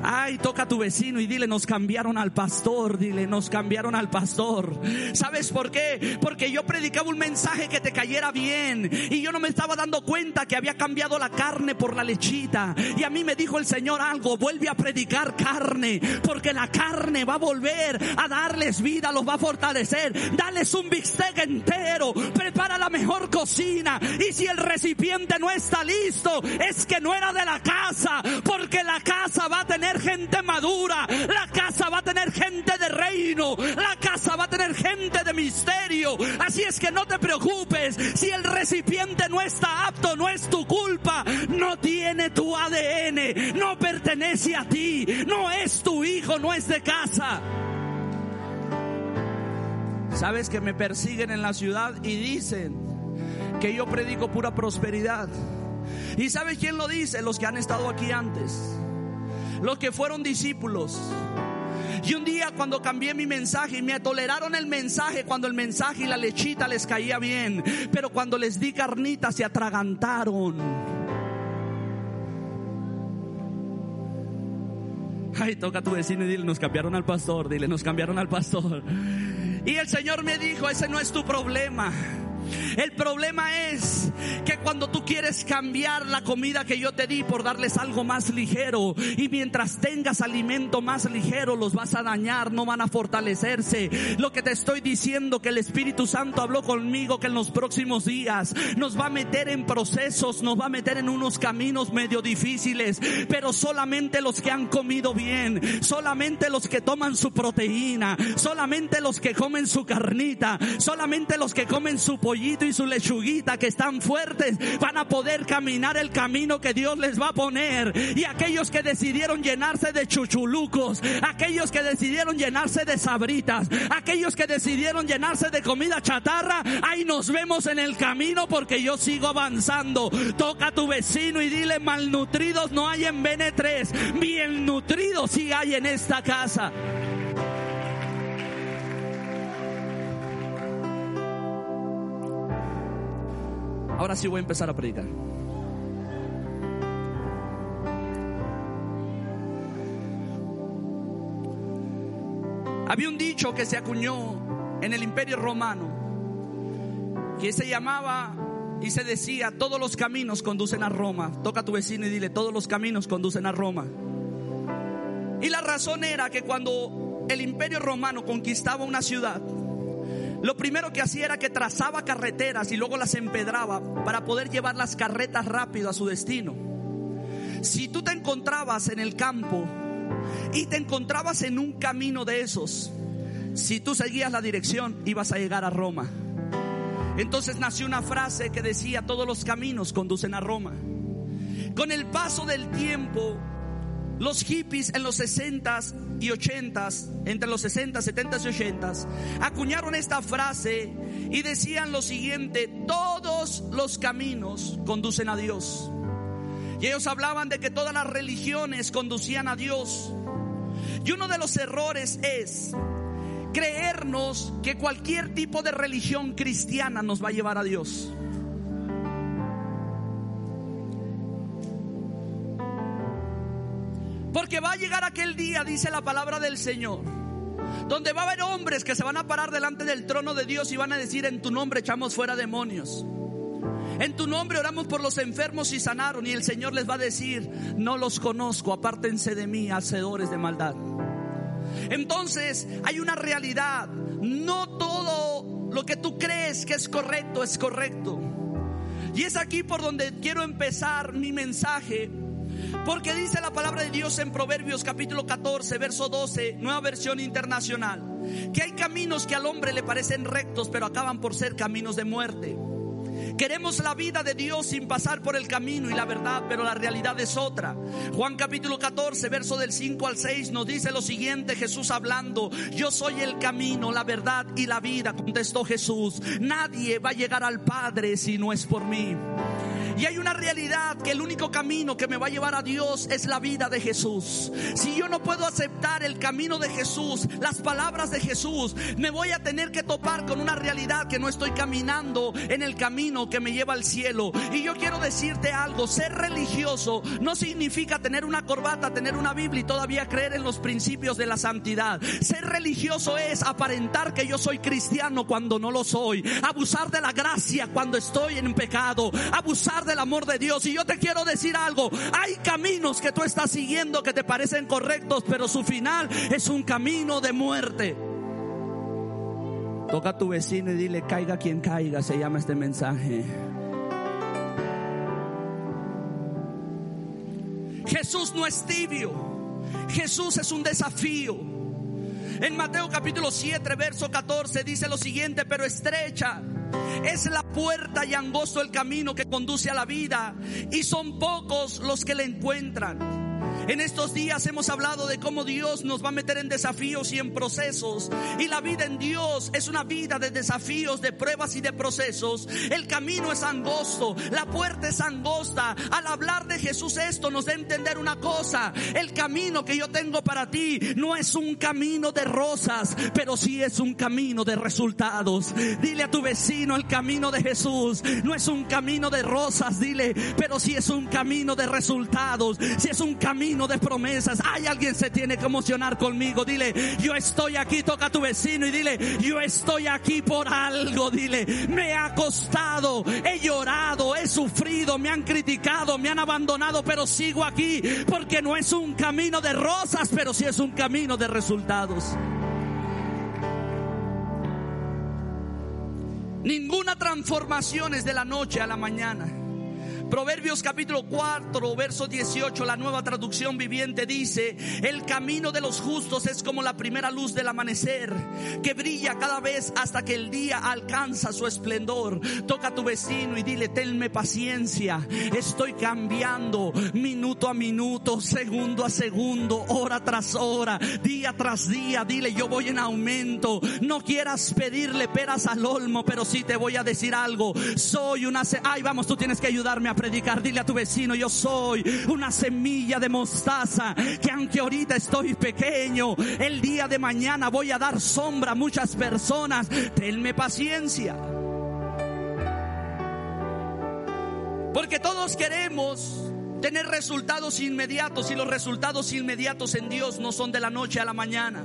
[0.02, 4.10] Ay, toca a tu vecino y dile, nos cambiaron al pastor, dile, nos cambiaron al
[4.10, 4.80] pastor.
[5.12, 6.18] ¿Sabes por qué?
[6.20, 10.02] Porque yo predicaba un mensaje que te cayera bien y yo no me estaba dando
[10.02, 12.74] cuenta que había cambiado la carne por la lechita.
[12.96, 17.24] Y a mí me dijo el Señor algo, vuelve a predicar carne, porque la carne
[17.24, 20.36] va a volver a darles vida, los va a fortalecer.
[20.36, 24.00] Dales un bistec entero, prepara la mejor cocina.
[24.28, 28.82] Y si el recipiente no está listo, es que no era de la casa, porque
[28.82, 33.56] la casa va a tener gente madura, la casa va a tener gente de reino,
[33.56, 36.16] la casa va a tener gente de misterio.
[36.40, 40.66] Así es que no te preocupes, si el recipiente no está apto, no es tu
[40.66, 46.68] culpa, no tiene tu ADN, no pertenece a ti, no es tu hijo, no es
[46.68, 47.40] de casa.
[50.14, 52.74] Sabes que me persiguen en la ciudad y dicen
[53.60, 55.28] que yo predico pura prosperidad.
[56.16, 57.22] ¿Y sabes quién lo dice?
[57.22, 58.76] Los que han estado aquí antes
[59.62, 61.00] los que fueron discípulos.
[62.04, 66.04] Y un día cuando cambié mi mensaje y me toleraron el mensaje cuando el mensaje
[66.04, 70.56] y la lechita les caía bien, pero cuando les di carnita se atragantaron.
[75.38, 78.28] Ay, toca a tu vecino y dile, nos cambiaron al pastor, dile, nos cambiaron al
[78.28, 78.82] pastor.
[79.64, 81.92] Y el Señor me dijo, ese no es tu problema.
[82.76, 84.12] El problema es
[84.44, 88.30] que cuando tú quieres cambiar la comida que yo te di por darles algo más
[88.30, 93.90] ligero y mientras tengas alimento más ligero los vas a dañar, no van a fortalecerse.
[94.18, 98.04] Lo que te estoy diciendo que el Espíritu Santo habló conmigo que en los próximos
[98.04, 102.22] días nos va a meter en procesos, nos va a meter en unos caminos medio
[102.22, 109.00] difíciles, pero solamente los que han comido bien, solamente los que toman su proteína, solamente
[109.00, 113.66] los que comen su carnita, solamente los que comen su pollo y su lechuguita que
[113.66, 117.92] están fuertes van a poder caminar el camino que Dios les va a poner.
[118.16, 124.46] Y aquellos que decidieron llenarse de chuchulucos, aquellos que decidieron llenarse de sabritas, aquellos que
[124.46, 130.10] decidieron llenarse de comida chatarra, ahí nos vemos en el camino porque yo sigo avanzando.
[130.36, 135.74] Toca a tu vecino y dile malnutridos no hay en BN3, bien nutridos sí hay
[135.74, 136.72] en esta casa.
[143.98, 145.04] Ahora sí voy a empezar a predicar.
[152.88, 155.96] Había un dicho que se acuñó en el imperio romano
[157.40, 158.34] que se llamaba
[158.80, 161.32] y se decía, todos los caminos conducen a Roma.
[161.42, 163.86] Toca a tu vecino y dile, todos los caminos conducen a Roma.
[165.40, 169.40] Y la razón era que cuando el imperio romano conquistaba una ciudad,
[170.42, 174.76] lo primero que hacía era que trazaba carreteras y luego las empedraba para poder llevar
[174.76, 176.54] las carretas rápido a su destino.
[177.62, 179.64] Si tú te encontrabas en el campo
[180.52, 182.92] y te encontrabas en un camino de esos,
[183.54, 186.08] si tú seguías la dirección ibas a llegar a Roma.
[187.16, 190.74] Entonces nació una frase que decía, todos los caminos conducen a Roma.
[191.74, 193.38] Con el paso del tiempo,
[194.18, 199.06] los hippies en los 60s y 80s, entre los 60, 70 y 80s,
[199.40, 200.92] acuñaron esta frase
[201.30, 205.90] y decían lo siguiente, todos los caminos conducen a Dios.
[206.80, 210.12] Y ellos hablaban de que todas las religiones conducían a Dios.
[211.04, 212.72] Y uno de los errores es
[213.52, 218.12] creernos que cualquier tipo de religión cristiana nos va a llevar a Dios.
[224.36, 227.00] Porque va a llegar aquel día, dice la palabra del Señor,
[227.88, 230.70] donde va a haber hombres que se van a parar delante del trono de Dios
[230.72, 233.06] y van a decir, en tu nombre echamos fuera demonios.
[233.98, 236.98] En tu nombre oramos por los enfermos y sanaron y el Señor les va a
[236.98, 240.74] decir, no los conozco, apártense de mí, hacedores de maldad.
[241.88, 248.20] Entonces hay una realidad, no todo lo que tú crees que es correcto es correcto.
[249.14, 252.25] Y es aquí por donde quiero empezar mi mensaje.
[252.84, 258.02] Porque dice la palabra de Dios en Proverbios capítulo 14, verso 12, nueva versión internacional,
[258.52, 262.04] que hay caminos que al hombre le parecen rectos, pero acaban por ser caminos de
[262.04, 262.56] muerte.
[263.36, 266.74] Queremos la vida de Dios sin pasar por el camino y la verdad, pero la
[266.74, 267.76] realidad es otra.
[268.14, 272.90] Juan capítulo 14, verso del 5 al 6 nos dice lo siguiente, Jesús hablando, yo
[272.90, 276.20] soy el camino, la verdad y la vida, contestó Jesús.
[276.40, 279.16] Nadie va a llegar al Padre si no es por mí.
[279.96, 283.08] Y hay una realidad que el único camino que me va a llevar a Dios
[283.10, 284.52] es la vida de Jesús.
[284.74, 289.30] Si yo no puedo aceptar el camino de Jesús, las palabras de Jesús, me voy
[289.32, 293.40] a tener que topar con una realidad que no estoy caminando en el camino que
[293.40, 294.32] me lleva al cielo.
[294.52, 299.62] Y yo quiero decirte algo, ser religioso no significa tener una corbata, tener una Biblia
[299.62, 302.02] y todavía creer en los principios de la santidad.
[302.20, 307.12] Ser religioso es aparentar que yo soy cristiano cuando no lo soy, abusar de la
[307.12, 310.66] gracia cuando estoy en pecado, abusar del amor de Dios.
[310.66, 314.66] Y yo te quiero decir algo, hay caminos que tú estás siguiendo que te parecen
[314.66, 317.96] correctos, pero su final es un camino de muerte.
[319.90, 323.24] Toca a tu vecino y dile, caiga quien caiga, se llama este mensaje.
[327.86, 329.12] Jesús no es tibio,
[329.88, 331.55] Jesús es un desafío.
[332.40, 336.42] En Mateo capítulo 7, verso 14 dice lo siguiente, pero estrecha
[337.04, 340.34] es la puerta y angosto el camino que conduce a la vida
[340.70, 343.25] y son pocos los que la encuentran.
[343.68, 347.18] En estos días hemos hablado de cómo Dios nos va a meter en desafíos y
[347.18, 348.10] en procesos.
[348.38, 352.46] Y la vida en Dios es una vida de desafíos, de pruebas y de procesos.
[352.70, 355.74] El camino es angosto, la puerta es angosta.
[355.90, 358.72] Al hablar de Jesús esto nos da a entender una cosa.
[358.94, 363.64] El camino que yo tengo para ti no es un camino de rosas, pero sí
[363.64, 365.52] es un camino de resultados.
[365.82, 368.04] Dile a tu vecino el camino de Jesús.
[368.22, 372.58] No es un camino de rosas, dile, pero sí es un camino de resultados.
[372.78, 373.16] Si es un
[373.56, 374.42] camino de promesas.
[374.44, 376.44] Hay alguien se tiene que emocionar conmigo.
[376.44, 381.10] Dile, yo estoy aquí, toca a tu vecino y dile, yo estoy aquí por algo.
[381.10, 387.06] Dile, me ha costado, he llorado, he sufrido, me han criticado, me han abandonado, pero
[387.06, 391.26] sigo aquí porque no es un camino de rosas, pero sí es un camino de
[391.26, 392.14] resultados.
[396.44, 399.45] Ninguna transformación es de la noche a la mañana.
[400.10, 406.26] Proverbios capítulo 4, verso 18, la nueva traducción viviente dice, el camino de los justos
[406.26, 408.14] es como la primera luz del amanecer,
[408.62, 412.20] que brilla cada vez hasta que el día alcanza su esplendor.
[412.46, 415.04] Toca a tu vecino y dile, tenme paciencia,
[415.36, 422.04] estoy cambiando minuto a minuto, segundo a segundo, hora tras hora, día tras día.
[422.04, 423.60] Dile, yo voy en aumento.
[423.80, 427.54] No quieras pedirle peras al olmo, pero sí te voy a decir algo.
[427.76, 428.42] Soy una...
[428.62, 432.30] Ay, vamos, tú tienes que ayudarme a predicar, dile a tu vecino, yo soy una
[432.30, 438.00] semilla de mostaza, que aunque ahorita estoy pequeño, el día de mañana voy a dar
[438.00, 439.68] sombra a muchas personas.
[439.94, 441.16] Tenme paciencia.
[444.72, 446.30] Porque todos queremos
[446.60, 451.04] tener resultados inmediatos y los resultados inmediatos en Dios no son de la noche a
[451.04, 451.64] la mañana.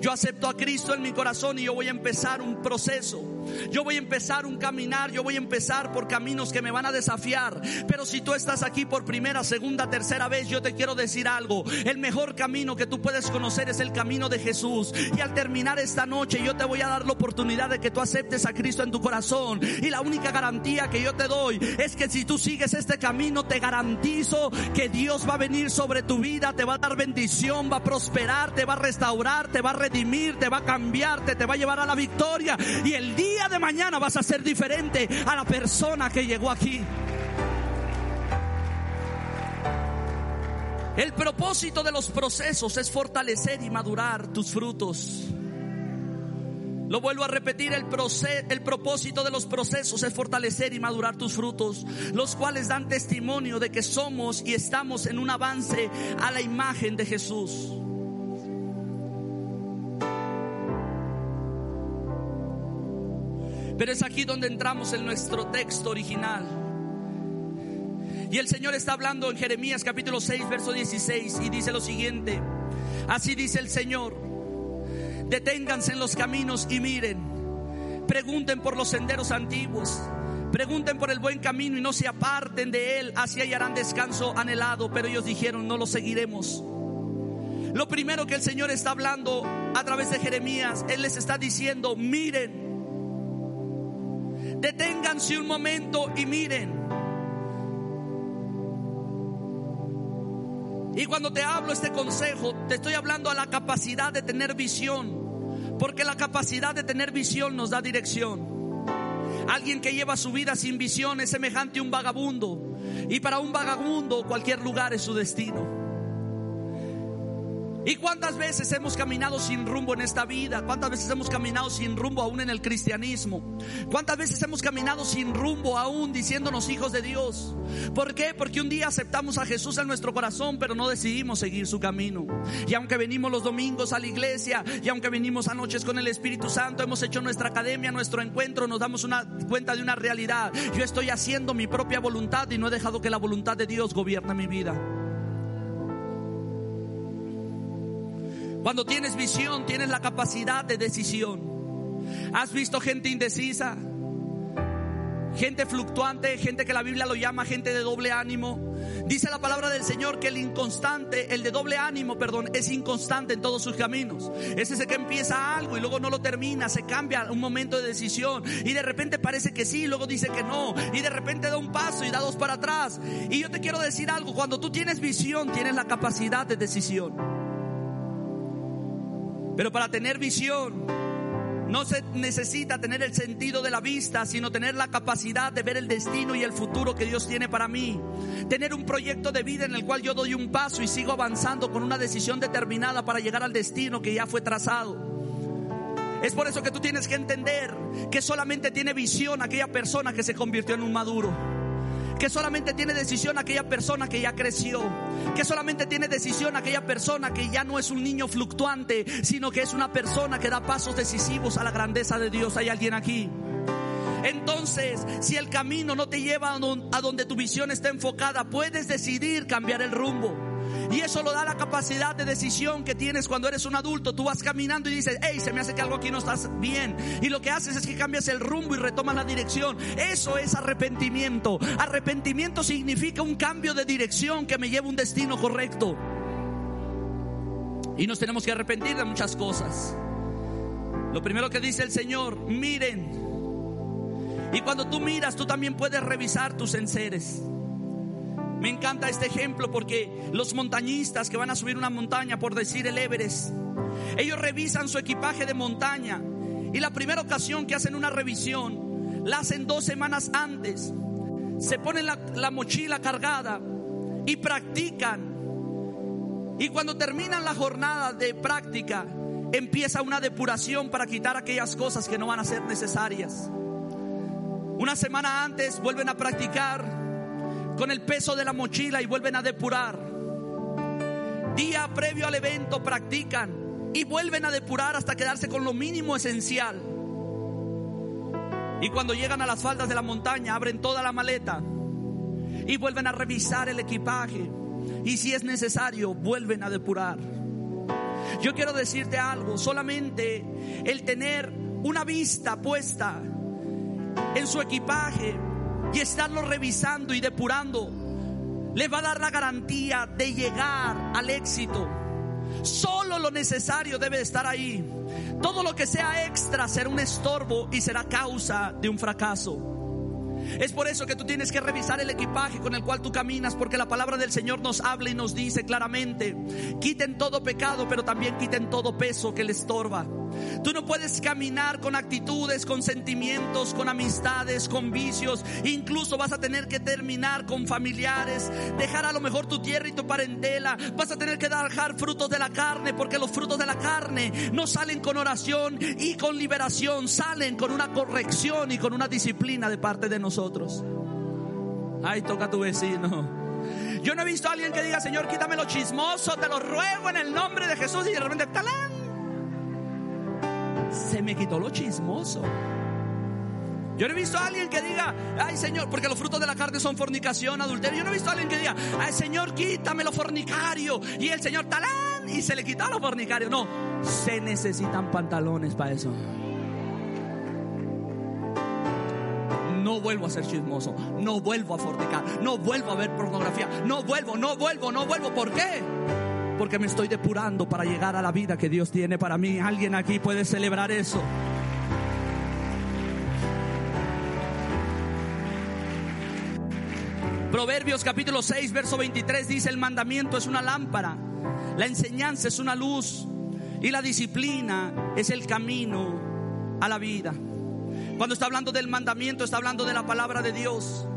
[0.00, 3.31] Yo acepto a Cristo en mi corazón y yo voy a empezar un proceso.
[3.70, 6.86] Yo voy a empezar un caminar, yo voy a empezar por caminos que me van
[6.86, 7.60] a desafiar.
[7.86, 11.64] Pero si tú estás aquí por primera, segunda, tercera vez, yo te quiero decir algo.
[11.84, 14.92] El mejor camino que tú puedes conocer es el camino de Jesús.
[15.16, 18.00] Y al terminar esta noche, yo te voy a dar la oportunidad de que tú
[18.00, 19.60] aceptes a Cristo en tu corazón.
[19.62, 23.44] Y la única garantía que yo te doy es que si tú sigues este camino,
[23.44, 27.70] te garantizo que Dios va a venir sobre tu vida, te va a dar bendición,
[27.72, 31.36] va a prosperar, te va a restaurar, te va a redimir, te va a cambiarte,
[31.36, 32.56] te va a llevar a la victoria.
[32.84, 36.80] Y el día de mañana vas a ser diferente a la persona que llegó aquí.
[40.96, 45.28] El propósito de los procesos es fortalecer y madurar tus frutos.
[46.88, 47.86] Lo vuelvo a repetir, el,
[48.50, 53.58] el propósito de los procesos es fortalecer y madurar tus frutos, los cuales dan testimonio
[53.58, 55.90] de que somos y estamos en un avance
[56.20, 57.81] a la imagen de Jesús.
[63.78, 66.44] Pero es aquí donde entramos en nuestro texto original.
[68.30, 72.40] Y el Señor está hablando en Jeremías capítulo 6, verso 16 y dice lo siguiente.
[73.08, 74.16] Así dice el Señor.
[75.28, 78.04] Deténganse en los caminos y miren.
[78.06, 80.02] Pregunten por los senderos antiguos
[80.52, 84.90] Pregunten por el buen camino y no se aparten de él, así hallarán descanso anhelado.
[84.90, 86.62] Pero ellos dijeron, no lo seguiremos.
[87.72, 91.96] Lo primero que el Señor está hablando a través de Jeremías, Él les está diciendo,
[91.96, 92.61] miren,
[94.62, 96.80] deténganse un momento y miren.
[100.94, 105.76] Y cuando te hablo este consejo, te estoy hablando a la capacidad de tener visión,
[105.78, 108.86] porque la capacidad de tener visión nos da dirección.
[109.48, 112.76] Alguien que lleva su vida sin visión es semejante a un vagabundo.
[113.08, 115.81] Y para un vagabundo cualquier lugar es su destino.
[117.84, 120.64] ¿Y cuántas veces hemos caminado sin rumbo en esta vida?
[120.64, 123.58] ¿Cuántas veces hemos caminado sin rumbo aún en el cristianismo?
[123.90, 127.56] ¿Cuántas veces hemos caminado sin rumbo aún diciéndonos hijos de Dios?
[127.92, 128.34] ¿Por qué?
[128.34, 132.24] Porque un día aceptamos a Jesús en nuestro corazón, pero no decidimos seguir su camino.
[132.68, 136.06] Y aunque venimos los domingos a la iglesia, y aunque venimos a noches con el
[136.06, 140.52] Espíritu Santo, hemos hecho nuestra academia, nuestro encuentro, nos damos una cuenta de una realidad.
[140.76, 143.92] Yo estoy haciendo mi propia voluntad y no he dejado que la voluntad de Dios
[143.92, 145.01] gobierne mi vida.
[148.62, 151.52] Cuando tienes visión, tienes la capacidad de decisión.
[152.32, 153.76] ¿Has visto gente indecisa?
[155.34, 158.74] Gente fluctuante, gente que la Biblia lo llama gente de doble ánimo.
[159.06, 163.34] Dice la palabra del Señor que el inconstante, el de doble ánimo, perdón, es inconstante
[163.34, 164.30] en todos sus caminos.
[164.56, 167.88] Es ese que empieza algo y luego no lo termina, se cambia un momento de
[167.88, 171.56] decisión y de repente parece que sí, luego dice que no y de repente da
[171.56, 173.00] un paso y da dos para atrás.
[173.30, 177.41] Y yo te quiero decir algo, cuando tú tienes visión, tienes la capacidad de decisión.
[179.56, 180.86] Pero para tener visión
[181.68, 185.78] no se necesita tener el sentido de la vista, sino tener la capacidad de ver
[185.78, 187.98] el destino y el futuro que Dios tiene para mí.
[188.48, 191.72] Tener un proyecto de vida en el cual yo doy un paso y sigo avanzando
[191.72, 195.12] con una decisión determinada para llegar al destino que ya fue trazado.
[196.22, 197.74] Es por eso que tú tienes que entender
[198.10, 201.51] que solamente tiene visión aquella persona que se convirtió en un maduro
[202.22, 204.80] que solamente tiene decisión aquella persona que ya creció,
[205.34, 209.62] que solamente tiene decisión aquella persona que ya no es un niño fluctuante, sino que
[209.62, 212.56] es una persona que da pasos decisivos a la grandeza de Dios.
[212.56, 213.28] ¿Hay alguien aquí?
[214.22, 219.48] Entonces, si el camino no te lleva a donde tu visión está enfocada, puedes decidir
[219.48, 220.51] cambiar el rumbo.
[220.90, 224.14] Y eso lo da la capacidad de decisión que tienes cuando eres un adulto.
[224.14, 226.96] Tú vas caminando y dices, hey, se me hace que algo aquí no estás bien.
[227.20, 229.76] Y lo que haces es que cambias el rumbo y retomas la dirección.
[229.96, 231.58] Eso es arrepentimiento.
[231.78, 235.96] Arrepentimiento significa un cambio de dirección que me lleva a un destino correcto.
[237.96, 239.94] Y nos tenemos que arrepentir de muchas cosas.
[241.12, 243.22] Lo primero que dice el Señor, miren.
[244.52, 247.42] Y cuando tú miras, tú también puedes revisar tus enseres.
[248.62, 252.86] Me encanta este ejemplo porque los montañistas que van a subir una montaña, por decir
[252.86, 253.50] el Everest,
[254.16, 256.22] ellos revisan su equipaje de montaña
[256.72, 260.94] y la primera ocasión que hacen una revisión la hacen dos semanas antes.
[261.58, 263.60] Se ponen la, la mochila cargada
[264.26, 266.54] y practican.
[266.60, 269.04] Y cuando terminan la jornada de práctica,
[269.52, 273.50] empieza una depuración para quitar aquellas cosas que no van a ser necesarias.
[274.78, 277.01] Una semana antes vuelven a practicar
[277.76, 279.98] con el peso de la mochila y vuelven a depurar.
[281.56, 286.80] Día previo al evento practican y vuelven a depurar hasta quedarse con lo mínimo esencial.
[288.80, 291.62] Y cuando llegan a las faldas de la montaña, abren toda la maleta
[292.66, 294.50] y vuelven a revisar el equipaje.
[295.04, 297.18] Y si es necesario, vuelven a depurar.
[298.40, 300.44] Yo quiero decirte algo, solamente
[300.84, 301.52] el tener
[301.84, 303.20] una vista puesta
[304.34, 305.36] en su equipaje
[305.92, 307.90] y estarlo revisando y depurando,
[308.74, 311.88] le va a dar la garantía de llegar al éxito.
[312.62, 314.84] Solo lo necesario debe estar ahí.
[315.42, 319.68] Todo lo que sea extra será un estorbo y será causa de un fracaso.
[320.58, 323.54] Es por eso que tú tienes que revisar el equipaje con el cual tú caminas,
[323.54, 326.36] porque la palabra del Señor nos habla y nos dice claramente,
[326.80, 330.06] quiten todo pecado, pero también quiten todo peso que le estorba.
[330.62, 335.44] Tú no puedes caminar con actitudes, con sentimientos, con amistades, con vicios.
[335.64, 339.92] Incluso vas a tener que terminar con familiares, dejar a lo mejor tu tierra y
[339.92, 340.76] tu parentela.
[340.96, 344.50] Vas a tener que dejar frutos de la carne, porque los frutos de la carne
[344.52, 349.68] no salen con oración y con liberación, salen con una corrección y con una disciplina
[349.68, 350.84] de parte de nosotros.
[352.04, 353.42] Ay, toca a tu vecino.
[354.02, 357.10] Yo no he visto a alguien que diga, Señor, quítame lo chismoso, te lo ruego
[357.10, 358.91] en el nombre de Jesús y de repente, talán
[360.92, 362.42] se me quitó lo chismoso.
[363.96, 366.54] Yo no he visto a alguien que diga, ay Señor, porque los frutos de la
[366.54, 367.98] carne son fornicación, adulterio.
[367.98, 371.00] Yo no he visto a alguien que diga, ay Señor, quítame lo fornicario.
[371.18, 373.50] Y el Señor talán y se le quitó lo fornicario.
[373.50, 373.66] No,
[374.02, 376.12] se necesitan pantalones para eso.
[379.82, 384.02] no vuelvo a ser chismoso, no vuelvo a fornicar, no vuelvo a ver pornografía, no
[384.04, 385.34] vuelvo, no vuelvo, no vuelvo.
[385.34, 385.82] ¿Por qué?
[386.62, 389.58] Porque me estoy depurando para llegar a la vida que Dios tiene para mí.
[389.58, 391.20] ¿Alguien aquí puede celebrar eso?
[397.50, 401.16] Proverbios capítulo 6, verso 23 dice, el mandamiento es una lámpara,
[401.76, 403.26] la enseñanza es una luz
[403.80, 407.34] y la disciplina es el camino a la vida.
[408.18, 411.08] Cuando está hablando del mandamiento, está hablando de la palabra de Dios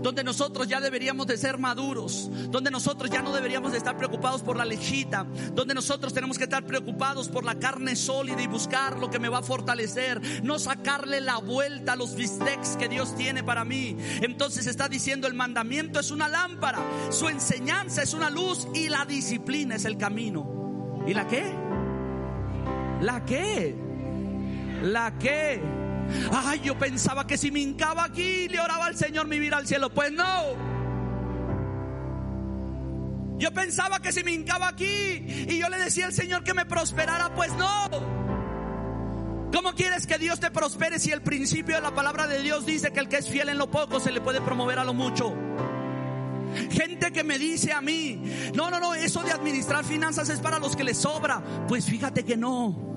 [0.00, 4.42] donde nosotros ya deberíamos de ser maduros, donde nosotros ya no deberíamos de estar preocupados
[4.42, 8.98] por la lechita, donde nosotros tenemos que estar preocupados por la carne sólida y buscar
[8.98, 13.14] lo que me va a fortalecer, no sacarle la vuelta a los bistecs que Dios
[13.16, 13.96] tiene para mí.
[14.20, 16.78] Entonces está diciendo el mandamiento es una lámpara,
[17.10, 21.02] su enseñanza es una luz y la disciplina es el camino.
[21.06, 21.44] ¿Y la qué?
[23.00, 23.74] ¿La qué?
[24.82, 25.60] ¿La qué?
[26.32, 29.66] Ay, yo pensaba que si me hincaba aquí le oraba al Señor me iba al
[29.66, 29.90] cielo.
[29.90, 30.72] Pues no.
[33.38, 36.64] Yo pensaba que si me hincaba aquí y yo le decía al Señor que me
[36.64, 37.88] prosperara, pues no.
[39.52, 42.92] ¿Cómo quieres que Dios te prospere si el principio de la palabra de Dios dice
[42.92, 45.34] que el que es fiel en lo poco se le puede promover a lo mucho?
[46.70, 48.22] Gente que me dice a mí,
[48.54, 51.42] no, no, no, eso de administrar finanzas es para los que les sobra.
[51.66, 52.91] Pues fíjate que no.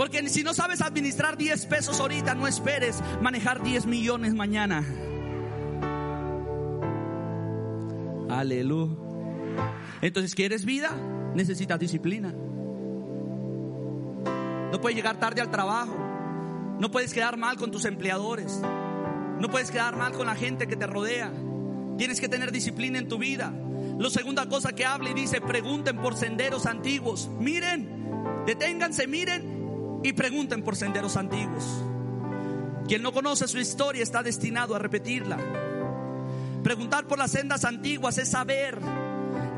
[0.00, 4.82] Porque si no sabes administrar 10 pesos ahorita, no esperes manejar 10 millones mañana.
[8.30, 8.94] Aleluya.
[10.00, 10.88] Entonces, ¿quieres vida?
[11.34, 12.32] Necesitas disciplina.
[14.72, 15.94] No puedes llegar tarde al trabajo.
[16.80, 18.58] No puedes quedar mal con tus empleadores.
[19.38, 21.30] No puedes quedar mal con la gente que te rodea.
[21.98, 23.52] Tienes que tener disciplina en tu vida.
[23.98, 27.28] La segunda cosa que habla y dice, pregunten por senderos antiguos.
[27.38, 29.59] Miren, deténganse, miren
[30.02, 31.64] y pregunten por senderos antiguos.
[32.86, 35.38] Quien no conoce su historia está destinado a repetirla.
[36.62, 38.78] Preguntar por las sendas antiguas es saber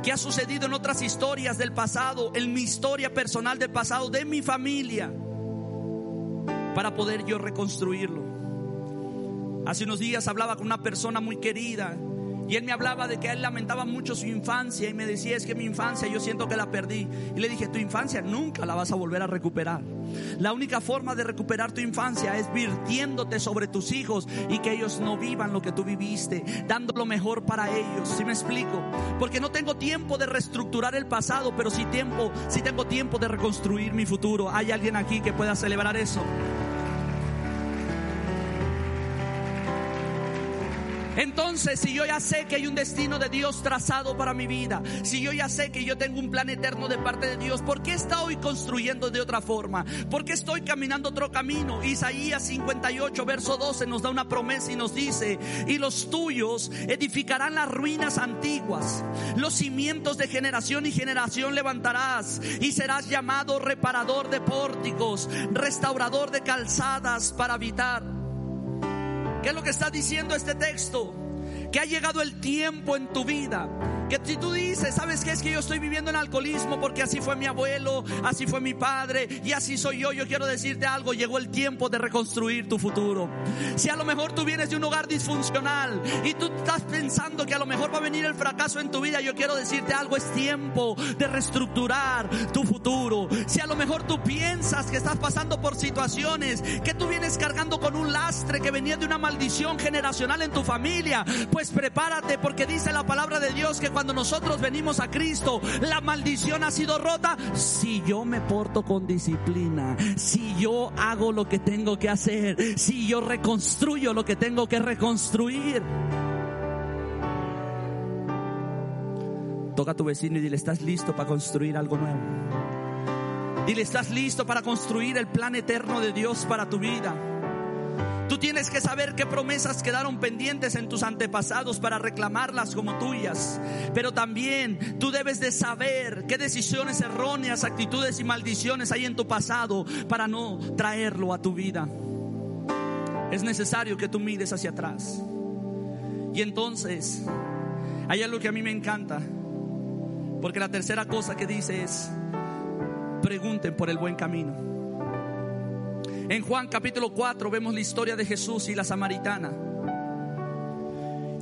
[0.02, 4.24] qué ha sucedido en otras historias del pasado, en mi historia personal del pasado, de
[4.24, 5.12] mi familia,
[6.74, 8.22] para poder yo reconstruirlo.
[9.66, 11.96] Hace unos días hablaba con una persona muy querida
[12.52, 15.46] y él me hablaba de que él lamentaba mucho su infancia y me decía, es
[15.46, 17.08] que mi infancia yo siento que la perdí.
[17.34, 19.80] Y le dije, tu infancia nunca la vas a volver a recuperar.
[20.38, 25.00] La única forma de recuperar tu infancia es virtiéndote sobre tus hijos y que ellos
[25.00, 28.06] no vivan lo que tú viviste, dando lo mejor para ellos.
[28.18, 28.82] ¿Sí me explico?
[29.18, 33.28] Porque no tengo tiempo de reestructurar el pasado, pero sí tiempo, sí tengo tiempo de
[33.28, 34.50] reconstruir mi futuro.
[34.50, 36.22] ¿Hay alguien aquí que pueda celebrar eso?
[41.16, 44.82] Entonces, si yo ya sé que hay un destino de Dios trazado para mi vida,
[45.02, 47.82] si yo ya sé que yo tengo un plan eterno de parte de Dios, ¿por
[47.82, 49.84] qué estoy construyendo de otra forma?
[50.10, 51.84] ¿Por qué estoy caminando otro camino?
[51.84, 57.54] Isaías 58, verso 12 nos da una promesa y nos dice, y los tuyos edificarán
[57.54, 59.04] las ruinas antiguas,
[59.36, 66.42] los cimientos de generación y generación levantarás, y serás llamado reparador de pórticos, restaurador de
[66.42, 68.21] calzadas para habitar.
[69.42, 71.21] ¿Qué es lo que está diciendo este texto?
[71.72, 73.68] Que ha llegado el tiempo en tu vida
[74.12, 75.30] que si tú dices, ¿sabes qué?
[75.32, 78.74] Es que yo estoy viviendo en alcoholismo porque así fue mi abuelo, así fue mi
[78.74, 80.12] padre y así soy yo.
[80.12, 83.30] Yo quiero decirte algo, llegó el tiempo de reconstruir tu futuro.
[83.76, 87.54] Si a lo mejor tú vienes de un hogar disfuncional y tú estás pensando que
[87.54, 90.18] a lo mejor va a venir el fracaso en tu vida, yo quiero decirte algo,
[90.18, 93.28] es tiempo de reestructurar tu futuro.
[93.46, 97.80] Si a lo mejor tú piensas que estás pasando por situaciones, que tú vienes cargando
[97.80, 102.66] con un lastre que venía de una maldición generacional en tu familia, pues prepárate porque
[102.66, 106.72] dice la palabra de Dios que cuando cuando nosotros venimos a Cristo, la maldición ha
[106.72, 107.36] sido rota.
[107.54, 113.06] Si yo me porto con disciplina, si yo hago lo que tengo que hacer, si
[113.06, 115.84] yo reconstruyo lo que tengo que reconstruir.
[119.76, 122.18] Toca a tu vecino y dile, ¿estás listo para construir algo nuevo?
[123.68, 127.31] Dile, ¿estás listo para construir el plan eterno de Dios para tu vida?
[128.32, 133.60] Tú tienes que saber qué promesas quedaron pendientes en tus antepasados para reclamarlas como tuyas.
[133.92, 139.26] Pero también tú debes de saber qué decisiones erróneas, actitudes y maldiciones hay en tu
[139.26, 141.86] pasado para no traerlo a tu vida.
[143.30, 145.22] Es necesario que tú mires hacia atrás.
[146.32, 147.26] Y entonces,
[148.08, 149.20] hay algo que a mí me encanta.
[150.40, 152.10] Porque la tercera cosa que dice es,
[153.20, 154.71] pregunten por el buen camino.
[156.32, 159.52] En Juan capítulo 4 vemos la historia de Jesús y la samaritana.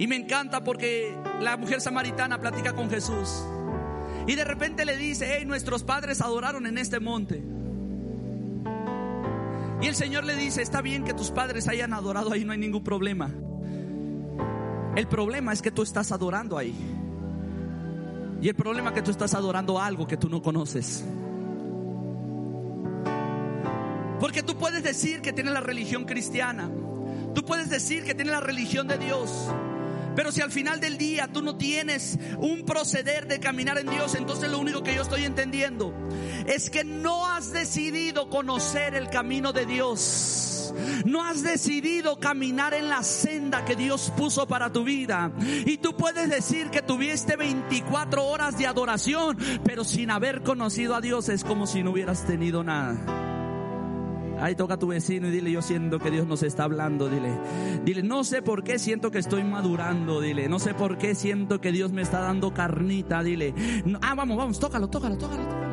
[0.00, 3.44] Y me encanta porque la mujer samaritana platica con Jesús.
[4.26, 7.40] Y de repente le dice, hey, nuestros padres adoraron en este monte.
[9.80, 12.58] Y el Señor le dice, está bien que tus padres hayan adorado ahí, no hay
[12.58, 13.30] ningún problema.
[14.96, 16.74] El problema es que tú estás adorando ahí.
[18.42, 21.04] Y el problema es que tú estás adorando algo que tú no conoces.
[24.20, 26.70] Porque tú puedes decir que tienes la religión cristiana.
[27.34, 29.48] Tú puedes decir que tienes la religión de Dios.
[30.14, 34.14] Pero si al final del día tú no tienes un proceder de caminar en Dios,
[34.14, 35.94] entonces lo único que yo estoy entendiendo
[36.46, 40.74] es que no has decidido conocer el camino de Dios.
[41.04, 45.32] No has decidido caminar en la senda que Dios puso para tu vida.
[45.64, 51.00] Y tú puedes decir que tuviste 24 horas de adoración, pero sin haber conocido a
[51.00, 53.29] Dios es como si no hubieras tenido nada.
[54.40, 57.38] Ahí toca a tu vecino y dile, yo siento que Dios nos está hablando, dile.
[57.84, 60.48] Dile, no sé por qué siento que estoy madurando, dile.
[60.48, 63.54] No sé por qué siento que Dios me está dando carnita, dile.
[64.02, 65.42] ah, vamos, vamos, tócalo, tócalo, tócalo.
[65.44, 65.70] tócalo.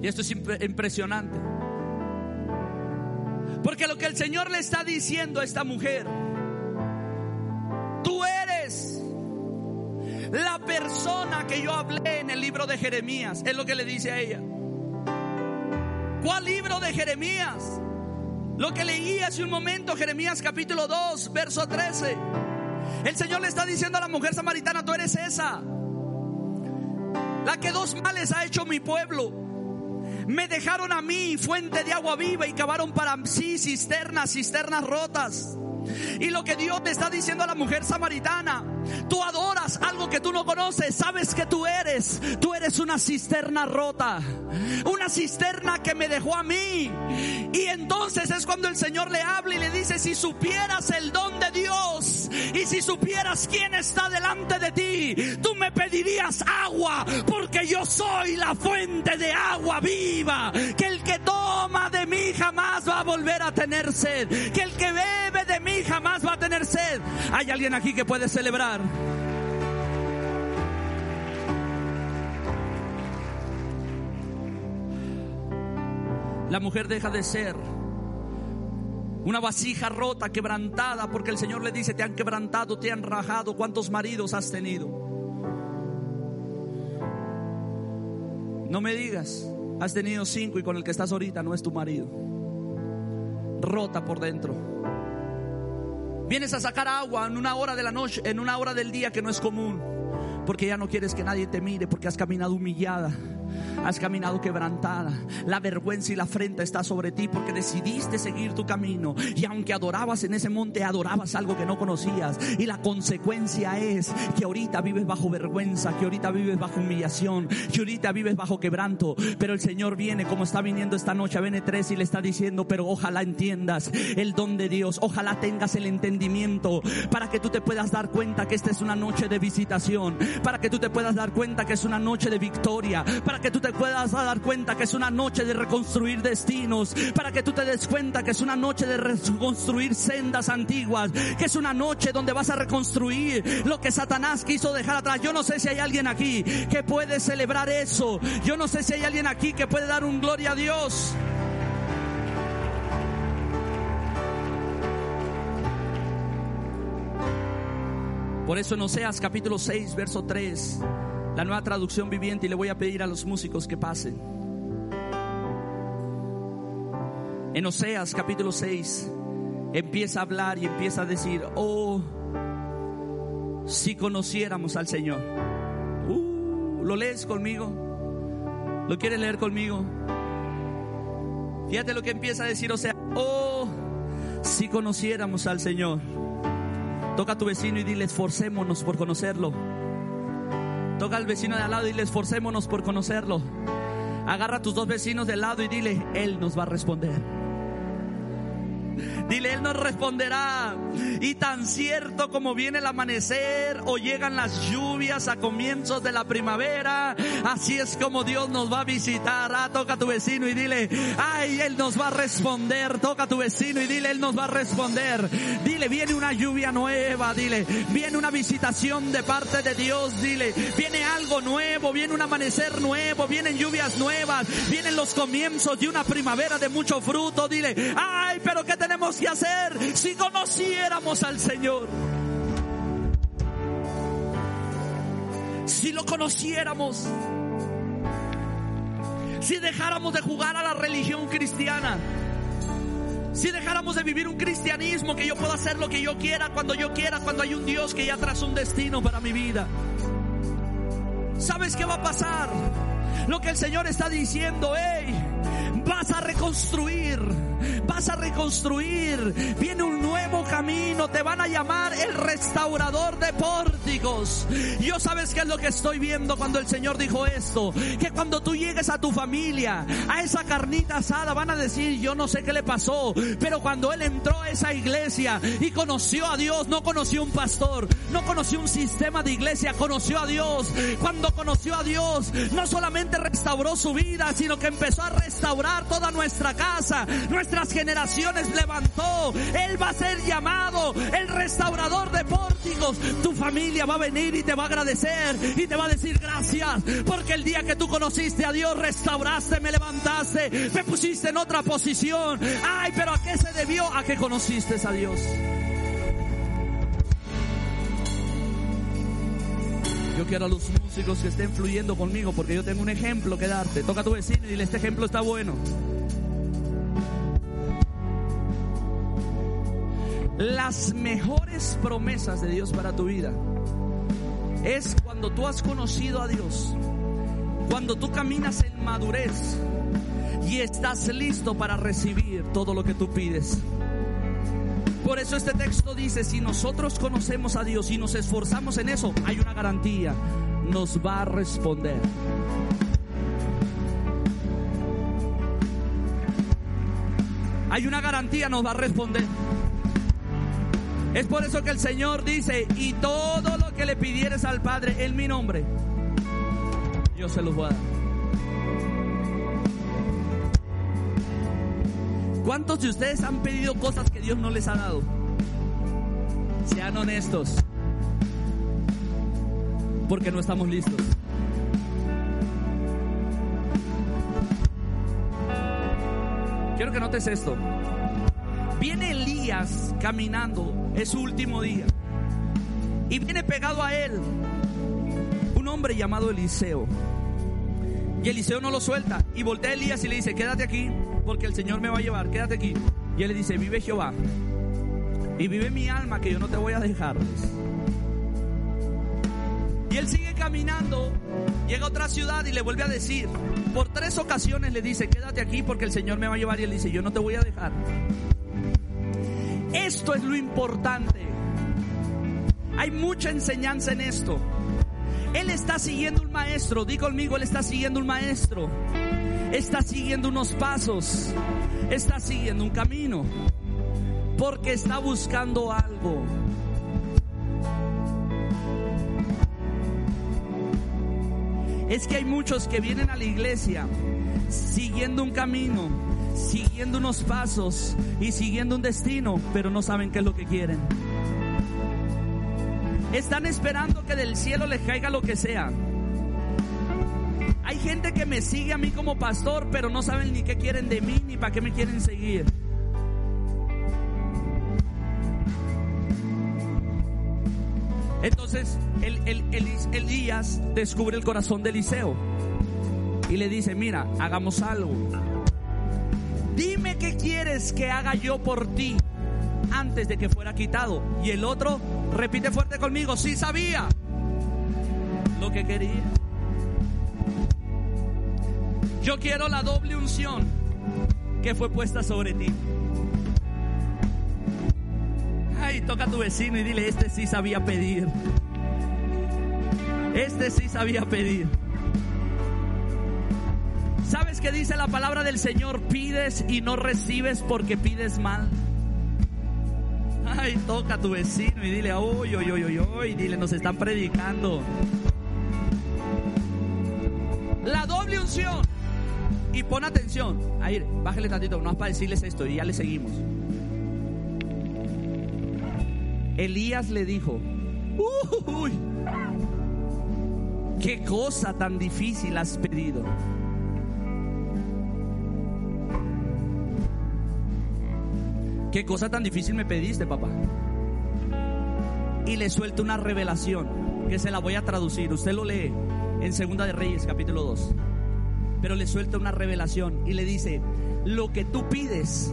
[0.00, 1.38] Y esto es impresionante.
[3.62, 6.06] Porque lo que el Señor le está diciendo a esta mujer,
[10.32, 14.10] la persona que yo hablé en el libro de Jeremías, es lo que le dice
[14.10, 14.40] a ella.
[16.22, 17.80] ¿Cuál libro de Jeremías?
[18.58, 22.16] Lo que leí hace un momento, Jeremías capítulo 2, verso 13.
[23.04, 25.62] El Señor le está diciendo a la mujer samaritana, tú eres esa.
[27.46, 29.30] La que dos males ha hecho mi pueblo.
[30.26, 35.56] Me dejaron a mí fuente de agua viva y cavaron para sí cisternas, cisternas rotas.
[36.20, 38.64] Y lo que Dios te está diciendo a la mujer samaritana,
[39.08, 43.66] tú adoras algo que tú no conoces, sabes que tú eres, tú eres una cisterna
[43.66, 44.20] rota,
[44.84, 46.90] una cisterna que me dejó a mí.
[47.52, 51.38] Y entonces es cuando el Señor le habla y le dice, si supieras el don
[51.40, 57.66] de Dios y si supieras quién está delante de ti, tú me pedirías agua, porque
[57.66, 63.00] yo soy la fuente de agua viva, que el que toma de mí jamás va
[63.00, 66.64] a volver a tener sed, que el que bebe de mí jamás va a tener
[66.64, 67.00] sed.
[67.32, 68.80] Hay alguien aquí que puede celebrar.
[76.50, 77.54] La mujer deja de ser
[79.24, 83.54] una vasija rota, quebrantada, porque el Señor le dice, te han quebrantado, te han rajado,
[83.54, 84.86] ¿cuántos maridos has tenido?
[88.70, 89.46] No me digas,
[89.80, 92.08] has tenido cinco y con el que estás ahorita no es tu marido.
[93.60, 94.54] Rota por dentro.
[96.28, 99.10] Vienes a sacar agua en una hora de la noche, en una hora del día
[99.10, 99.80] que no es común,
[100.44, 103.16] porque ya no quieres que nadie te mire, porque has caminado humillada
[103.84, 105.12] has caminado quebrantada.
[105.46, 109.14] La vergüenza y la afrenta está sobre ti porque decidiste seguir tu camino.
[109.36, 112.38] Y aunque adorabas en ese monte, adorabas algo que no conocías.
[112.58, 117.80] Y la consecuencia es que ahorita vives bajo vergüenza, que ahorita vives bajo humillación, que
[117.80, 119.16] ahorita vives bajo quebranto.
[119.38, 122.66] Pero el Señor viene como está viniendo esta noche a BN3 y le está diciendo,
[122.66, 124.98] pero ojalá entiendas el don de Dios.
[125.02, 128.96] Ojalá tengas el entendimiento para que tú te puedas dar cuenta que esta es una
[128.96, 130.16] noche de visitación.
[130.42, 133.04] Para que tú te puedas dar cuenta que es una noche de victoria.
[133.40, 137.42] Que tú te puedas dar cuenta que es una noche de reconstruir destinos, para que
[137.42, 141.74] tú te des cuenta que es una noche de reconstruir sendas antiguas, que es una
[141.74, 145.20] noche donde vas a reconstruir lo que Satanás quiso dejar atrás.
[145.22, 148.20] Yo no sé si hay alguien aquí que puede celebrar eso.
[148.44, 151.14] Yo no sé si hay alguien aquí que puede dar un gloria a Dios.
[158.46, 160.78] Por eso en Oseas capítulo 6, verso 3
[161.38, 164.20] la nueva traducción viviente y le voy a pedir a los músicos que pasen.
[167.54, 169.08] En Oseas capítulo 6
[169.72, 172.02] empieza a hablar y empieza a decir, oh,
[173.66, 175.20] si conociéramos al Señor.
[176.08, 177.70] Uh, ¿Lo lees conmigo?
[178.88, 179.84] ¿Lo quieres leer conmigo?
[181.68, 183.68] Fíjate lo que empieza a decir, o sea, oh,
[184.42, 186.00] si conociéramos al Señor.
[187.16, 189.77] Toca a tu vecino y dile, esforcémonos por conocerlo.
[190.98, 193.40] Toca al vecino de al lado y le esforcémonos por conocerlo.
[194.26, 197.20] Agarra a tus dos vecinos de lado y dile, Él nos va a responder.
[199.28, 200.74] Dile, Él nos responderá.
[201.20, 206.24] Y tan cierto como viene el amanecer o llegan las lluvias a comienzos de la
[206.24, 209.52] primavera, así es como Dios nos va a visitar.
[209.54, 212.98] Ah, toca a tu vecino y dile, ay, Él nos va a responder.
[213.00, 215.28] Toca a tu vecino y dile, Él nos va a responder.
[215.64, 221.04] Dile, viene una lluvia nueva, dile, viene una visitación de parte de Dios, dile, viene
[221.04, 226.58] algo nuevo, viene un amanecer nuevo, vienen lluvias nuevas, vienen los comienzos de una primavera
[226.58, 231.88] de mucho fruto, dile, ay, pero ¿qué tenemos que hacer si conociéramos al Señor?
[235.66, 237.06] Si lo conociéramos.
[239.40, 241.98] Si dejáramos de jugar a la religión cristiana.
[243.32, 246.74] Si dejáramos de vivir un cristianismo que yo pueda hacer lo que yo quiera, cuando
[246.74, 249.66] yo quiera, cuando hay un Dios que ya trazó un destino para mi vida.
[251.38, 252.50] ¿Sabes qué va a pasar?
[253.28, 255.14] Lo que el Señor está diciendo, hey,
[255.86, 257.20] vas a reconstruir
[257.86, 264.46] vas a reconstruir, viene un nuevo camino, te van a llamar el restaurador de pórticos.
[264.80, 268.40] Yo sabes qué es lo que estoy viendo cuando el Señor dijo esto, que cuando
[268.40, 272.42] tú llegues a tu familia, a esa carnita asada, van a decir, yo no sé
[272.42, 276.82] qué le pasó, pero cuando él entró a esa iglesia y conoció a Dios, no
[276.82, 280.68] conoció un pastor, no conoció un sistema de iglesia, conoció a Dios.
[281.00, 286.10] Cuando conoció a Dios, no solamente restauró su vida, sino que empezó a restaurar toda
[286.10, 287.06] nuestra casa,
[287.48, 289.32] nuestras generaciones levantó.
[289.58, 292.98] Él va a ser llamado el restaurador de pórticos.
[293.22, 296.18] Tu familia va a venir y te va a agradecer y te va a decir
[296.18, 301.38] gracias porque el día que tú conociste a Dios restauraste, me levantaste, me pusiste en
[301.38, 302.38] otra posición.
[302.66, 303.90] Ay, pero ¿a qué se debió?
[303.94, 305.18] A que conociste a Dios.
[310.18, 313.48] Yo quiero a los músicos que estén fluyendo conmigo porque yo tengo un ejemplo que
[313.48, 313.82] darte.
[313.84, 315.54] Toca a tu vecino y dile, este ejemplo está bueno.
[320.38, 323.32] Las mejores promesas de Dios para tu vida
[324.62, 326.76] es cuando tú has conocido a Dios,
[327.68, 329.56] cuando tú caminas en madurez
[330.46, 333.58] y estás listo para recibir todo lo que tú pides.
[335.04, 339.12] Por eso este texto dice, si nosotros conocemos a Dios y nos esforzamos en eso,
[339.24, 340.14] hay una garantía,
[340.70, 342.00] nos va a responder.
[347.70, 349.24] Hay una garantía, nos va a responder.
[351.14, 355.04] Es por eso que el Señor dice, y todo lo que le pidieres al Padre
[355.04, 355.64] en mi nombre,
[357.16, 357.78] yo se los voy a dar.
[362.44, 365.02] ¿Cuántos de ustedes han pedido cosas que Dios no les ha dado?
[366.64, 367.56] Sean honestos.
[370.08, 370.94] Porque no estamos listos.
[376.76, 377.56] Quiero que notes esto.
[378.80, 381.86] Viene Elías caminando, es su último día.
[383.08, 384.20] Y viene pegado a él
[385.54, 386.86] un hombre llamado Eliseo.
[388.22, 389.24] Y Eliseo no lo suelta.
[389.34, 390.90] Y voltea a Elías y le dice, quédate aquí,
[391.24, 392.74] porque el Señor me va a llevar, quédate aquí.
[393.16, 394.12] Y él le dice, vive Jehová.
[395.38, 397.16] Y vive mi alma, que yo no te voy a dejar.
[399.90, 401.12] Y él sigue caminando,
[401.66, 403.28] llega a otra ciudad y le vuelve a decir,
[403.72, 406.60] por tres ocasiones le dice, quédate aquí porque el Señor me va a llevar.
[406.60, 407.72] Y él dice, yo no te voy a dejar.
[409.88, 411.18] Esto es lo importante.
[412.76, 414.38] Hay mucha enseñanza en esto.
[415.32, 416.84] Él está siguiendo un maestro.
[416.84, 418.68] Di conmigo, él está siguiendo un maestro.
[419.50, 421.32] Está siguiendo unos pasos.
[421.88, 423.24] Está siguiendo un camino.
[424.36, 426.22] Porque está buscando algo.
[431.88, 433.88] Es que hay muchos que vienen a la iglesia
[434.50, 435.88] siguiendo un camino
[436.38, 440.78] siguiendo unos pasos y siguiendo un destino, pero no saben qué es lo que quieren.
[443.12, 445.70] Están esperando que del cielo les caiga lo que sea.
[447.64, 450.88] Hay gente que me sigue a mí como pastor, pero no saben ni qué quieren
[450.88, 452.44] de mí, ni para qué me quieren seguir.
[458.22, 459.44] Entonces el, el,
[459.92, 462.16] Elías descubre el corazón de Eliseo
[463.28, 464.92] y le dice, mira, hagamos algo
[466.58, 468.96] dime qué quieres que haga yo por ti
[469.70, 471.02] antes de que fuera quitado.
[471.22, 471.80] Y el otro
[472.14, 473.88] repite fuerte conmigo, sí sabía
[475.40, 476.02] lo que quería.
[479.02, 480.46] Yo quiero la doble unción
[481.42, 482.52] que fue puesta sobre ti.
[485.62, 488.08] Ay, toca a tu vecino y dile, este sí sabía pedir.
[490.14, 491.46] Este sí sabía pedir.
[494.08, 495.82] ¿Sabes qué dice la palabra del Señor?
[495.82, 498.48] Pides y no recibes porque pides mal.
[500.24, 504.62] Ay, toca a tu vecino y dile, uy, uy, uy, uy, dile, nos están predicando.
[507.66, 508.62] La doble unción.
[509.52, 510.40] Y pon atención.
[510.62, 513.12] Ahí, bájale tantito, no es para decirles esto y ya le seguimos.
[516.38, 517.40] Elías le dijo,
[518.46, 518.72] uy,
[520.80, 523.04] qué cosa tan difícil has pedido.
[528.72, 530.28] ¿Qué cosa tan difícil me pediste, papá?
[532.26, 533.88] Y le suelta una revelación.
[534.08, 535.12] que se la voy a traducir.
[535.12, 535.72] Usted lo lee
[536.22, 537.74] en Segunda de Reyes, capítulo 2.
[538.62, 540.60] Pero le suelta una revelación y le dice,
[541.04, 542.32] lo que tú pides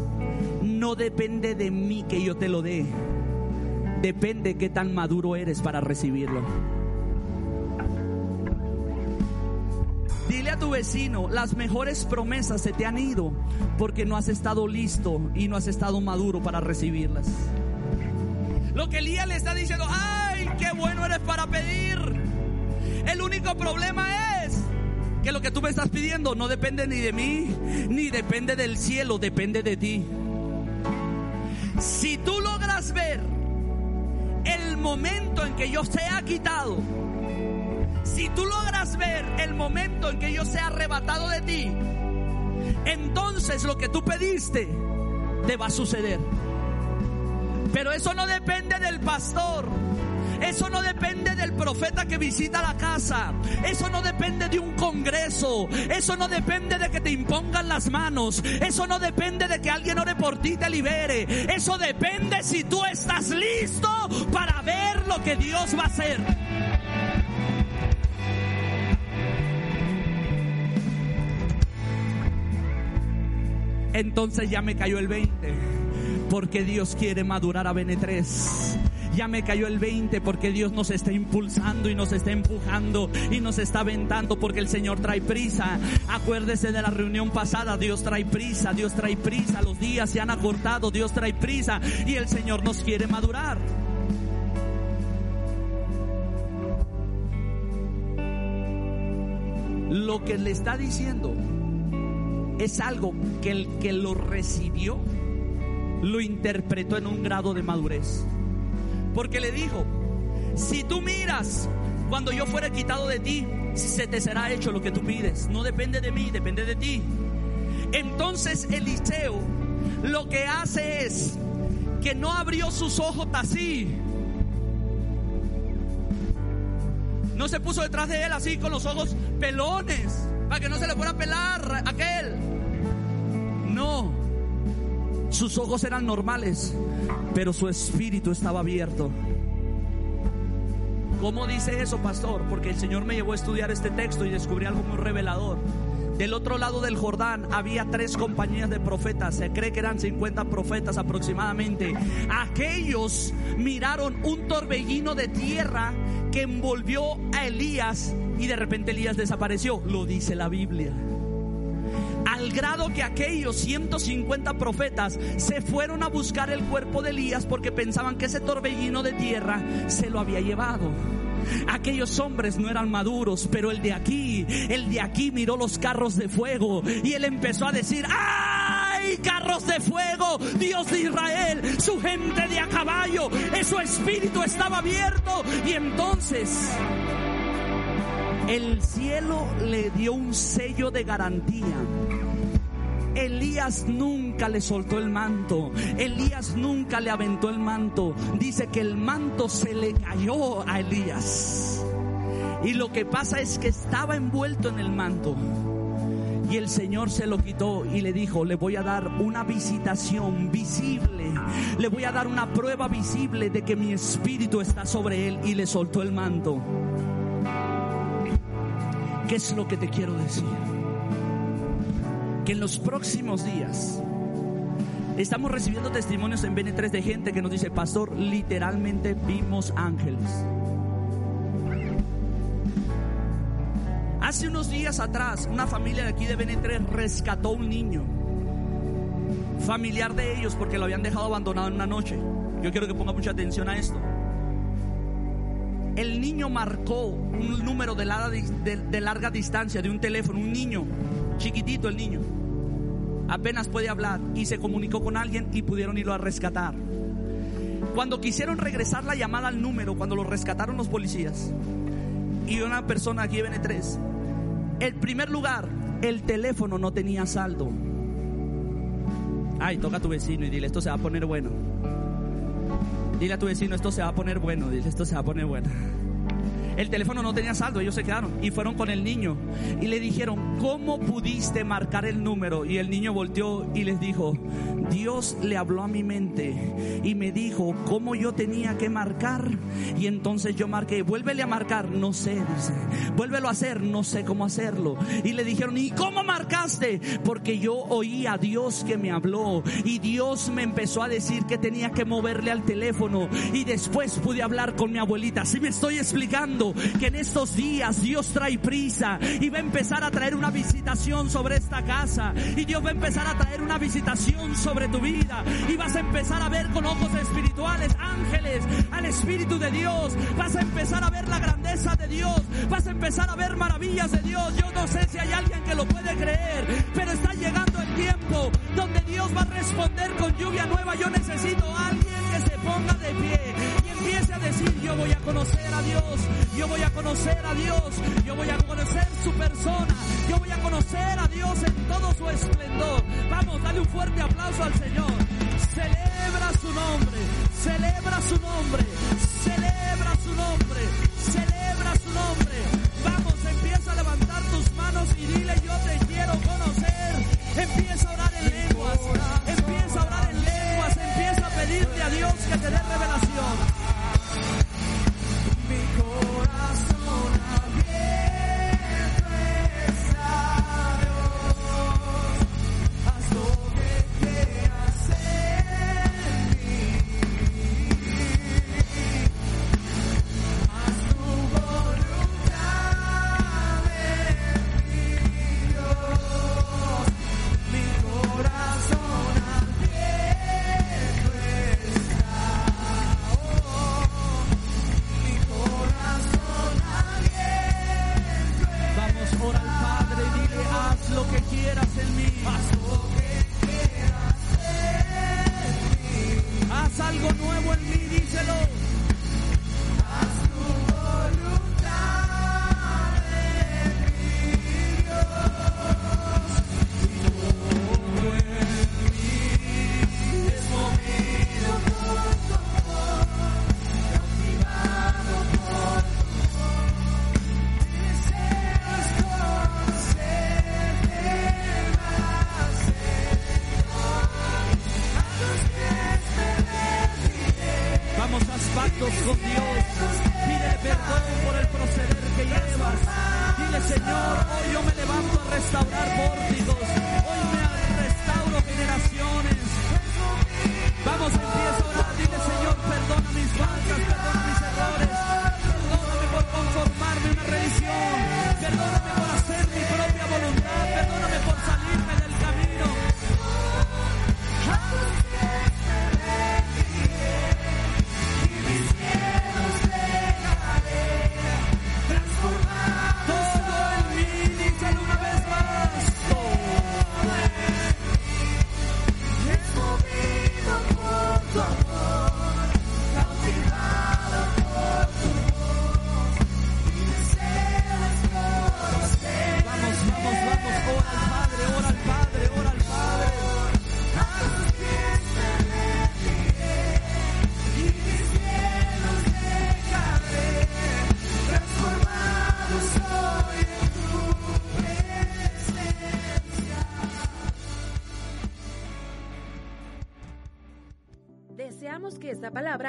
[0.61, 2.85] no depende de mí que yo te lo dé.
[4.01, 6.41] Depende qué tan maduro eres para recibirlo.
[10.27, 13.31] Dile a tu vecino, las mejores promesas se te han ido
[13.77, 17.27] porque no has estado listo y no has estado maduro para recibirlas.
[18.73, 21.97] Lo que Elías le está diciendo, ay, qué bueno eres para pedir.
[23.05, 24.57] El único problema es
[25.23, 27.55] que lo que tú me estás pidiendo no depende ni de mí,
[27.89, 30.05] ni depende del cielo, depende de ti.
[31.79, 33.21] Si tú logras ver
[34.43, 36.77] el momento en que yo sea quitado,
[38.05, 41.71] si tú logras ver el momento en que yo sea arrebatado de ti,
[42.85, 44.69] entonces lo que tú pediste
[45.45, 46.19] te va a suceder.
[47.73, 49.67] Pero eso no depende del pastor.
[50.41, 53.33] Eso no depende del profeta que visita la casa.
[53.65, 55.67] Eso no depende de un congreso.
[55.89, 58.43] Eso no depende de que te impongan las manos.
[58.43, 61.25] Eso no depende de que alguien ore por ti y te libere.
[61.53, 63.89] Eso depende si tú estás listo
[64.31, 66.44] para ver lo que Dios va a hacer.
[73.95, 75.53] Entonces ya me cayó el 20,
[76.29, 78.25] porque Dios quiere madurar a BN3.
[79.15, 83.39] Ya me cayó el 20 porque Dios nos está impulsando y nos está empujando y
[83.39, 85.79] nos está aventando porque el Señor trae prisa.
[86.09, 90.29] Acuérdese de la reunión pasada, Dios trae prisa, Dios trae prisa, los días se han
[90.29, 93.57] acortado, Dios trae prisa y el Señor nos quiere madurar.
[99.89, 101.33] Lo que le está diciendo
[102.59, 104.97] es algo que el que lo recibió
[106.01, 108.25] lo interpretó en un grado de madurez.
[109.13, 109.85] Porque le dijo,
[110.55, 111.69] si tú miras
[112.09, 115.47] cuando yo fuera quitado de ti, se te será hecho lo que tú pides.
[115.49, 117.01] No depende de mí, depende de ti.
[117.91, 119.39] Entonces Eliseo
[120.03, 121.33] lo que hace es
[122.01, 123.87] que no abrió sus ojos así.
[127.35, 130.87] No se puso detrás de él así con los ojos pelones para que no se
[130.87, 132.35] le fuera a pelar aquel.
[135.35, 136.73] Sus ojos eran normales,
[137.33, 139.11] pero su espíritu estaba abierto.
[141.19, 142.41] ¿Cómo dice eso, pastor?
[142.49, 145.57] Porque el Señor me llevó a estudiar este texto y descubrí algo muy revelador.
[146.17, 150.45] Del otro lado del Jordán había tres compañías de profetas, se cree que eran 50
[150.45, 151.93] profetas aproximadamente.
[152.29, 155.91] Aquellos miraron un torbellino de tierra
[156.31, 160.93] que envolvió a Elías y de repente Elías desapareció, lo dice la Biblia
[162.45, 167.71] al grado que aquellos 150 profetas se fueron a buscar el cuerpo de Elías porque
[167.71, 170.91] pensaban que ese torbellino de tierra se lo había llevado.
[171.67, 176.17] Aquellos hombres no eran maduros, pero el de aquí, el de aquí miró los carros
[176.17, 179.17] de fuego y él empezó a decir, ¡ay!
[179.23, 183.29] Carros de fuego, Dios de Israel, su gente de a caballo,
[183.63, 186.69] su espíritu estaba abierto y entonces
[188.47, 192.04] el cielo le dio un sello de garantía.
[193.15, 195.71] Elías nunca le soltó el manto.
[195.97, 198.13] Elías nunca le aventó el manto.
[198.37, 201.83] Dice que el manto se le cayó a Elías.
[202.63, 205.35] Y lo que pasa es que estaba envuelto en el manto.
[206.49, 210.51] Y el Señor se lo quitó y le dijo, le voy a dar una visitación
[210.51, 211.33] visible,
[211.79, 215.55] le voy a dar una prueba visible de que mi espíritu está sobre él y
[215.55, 216.61] le soltó el manto.
[219.27, 220.74] ¿Qué es lo que te quiero decir?
[222.45, 224.01] Que en los próximos días
[225.17, 230.45] estamos recibiendo testimonios en BN3 de gente que nos dice, pastor, literalmente vimos ángeles.
[234.21, 238.03] Hace unos días atrás, una familia de aquí de BN3 rescató un niño,
[239.65, 242.19] familiar de ellos, porque lo habían dejado abandonado en una noche.
[242.61, 243.99] Yo quiero que ponga mucha atención a esto
[245.95, 250.85] el niño marcó un número de larga, distancia de un teléfono, un niño,
[251.37, 252.21] chiquitito el niño,
[253.27, 256.75] apenas puede hablar y se comunicó con alguien y pudieron irlo a rescatar.
[257.93, 261.53] Cuando quisieron regresar la llamada al número, cuando lo rescataron los policías
[262.47, 263.99] y una persona aquí viene tres,
[264.79, 265.67] el primer lugar,
[266.01, 267.71] el teléfono no tenía saldo.
[269.59, 271.49] Ay, toca a tu vecino y dile, esto se va a poner bueno.
[273.19, 274.69] Dile a tu vecino, esto se va a poner bueno.
[274.69, 275.69] Dile, esto se va a poner bueno.
[276.77, 279.37] El teléfono no tenía saldo, ellos se quedaron y fueron con el niño
[279.81, 282.65] y le dijeron, ¿cómo pudiste marcar el número?
[282.65, 284.37] Y el niño volteó y les dijo,
[284.89, 289.49] Dios le habló a mi mente y me dijo cómo yo tenía que marcar.
[289.97, 292.73] Y entonces yo marqué, vuélvele a marcar, no sé, dice,
[293.15, 294.97] vuélvelo a hacer, no sé cómo hacerlo.
[295.23, 296.99] Y le dijeron, ¿y cómo marcaste?
[297.23, 301.57] Porque yo oí a Dios que me habló y Dios me empezó a decir que
[301.57, 305.45] tenía que moverle al teléfono y después pude hablar con mi abuelita.
[305.45, 310.03] Si me estoy explicando que en estos días Dios trae prisa y va a empezar
[310.03, 313.77] a traer una visitación sobre esta casa y Dios va a empezar a traer una
[313.77, 318.61] visitación sobre tu vida y vas a empezar a ver con ojos espirituales ángeles
[318.91, 320.13] al Espíritu de Dios.
[320.37, 322.41] Vas a empezar a ver la grandeza de Dios.
[322.69, 324.53] Vas a empezar a ver maravillas de Dios.
[324.57, 328.51] Yo no sé si hay alguien que lo puede creer, pero está llegando el tiempo
[328.75, 330.93] donde Dios va a responder con lluvia nueva.
[330.95, 335.17] Yo necesito a alguien que se ponga de pie empiece a decir, yo voy a
[335.17, 336.19] conocer a Dios,
[336.55, 337.83] yo voy a conocer a Dios,
[338.25, 339.95] yo voy a conocer su persona,
[340.29, 343.03] yo voy a conocer a Dios en todo su esplendor.
[343.29, 345.11] Vamos, dale un fuerte aplauso al Señor.
[345.73, 347.19] Celebra su nombre,
[347.63, 348.85] celebra su nombre,
[349.43, 350.81] celebra su nombre,
[351.31, 352.57] celebra su nombre.
[353.03, 357.15] Vamos, empieza a levantar tus manos y dile yo te quiero conocer.
[357.57, 358.99] Empieza a orar en lenguas,
[359.47, 363.74] empieza a orar en lenguas, empieza a pedirle a Dios que te dé revelación.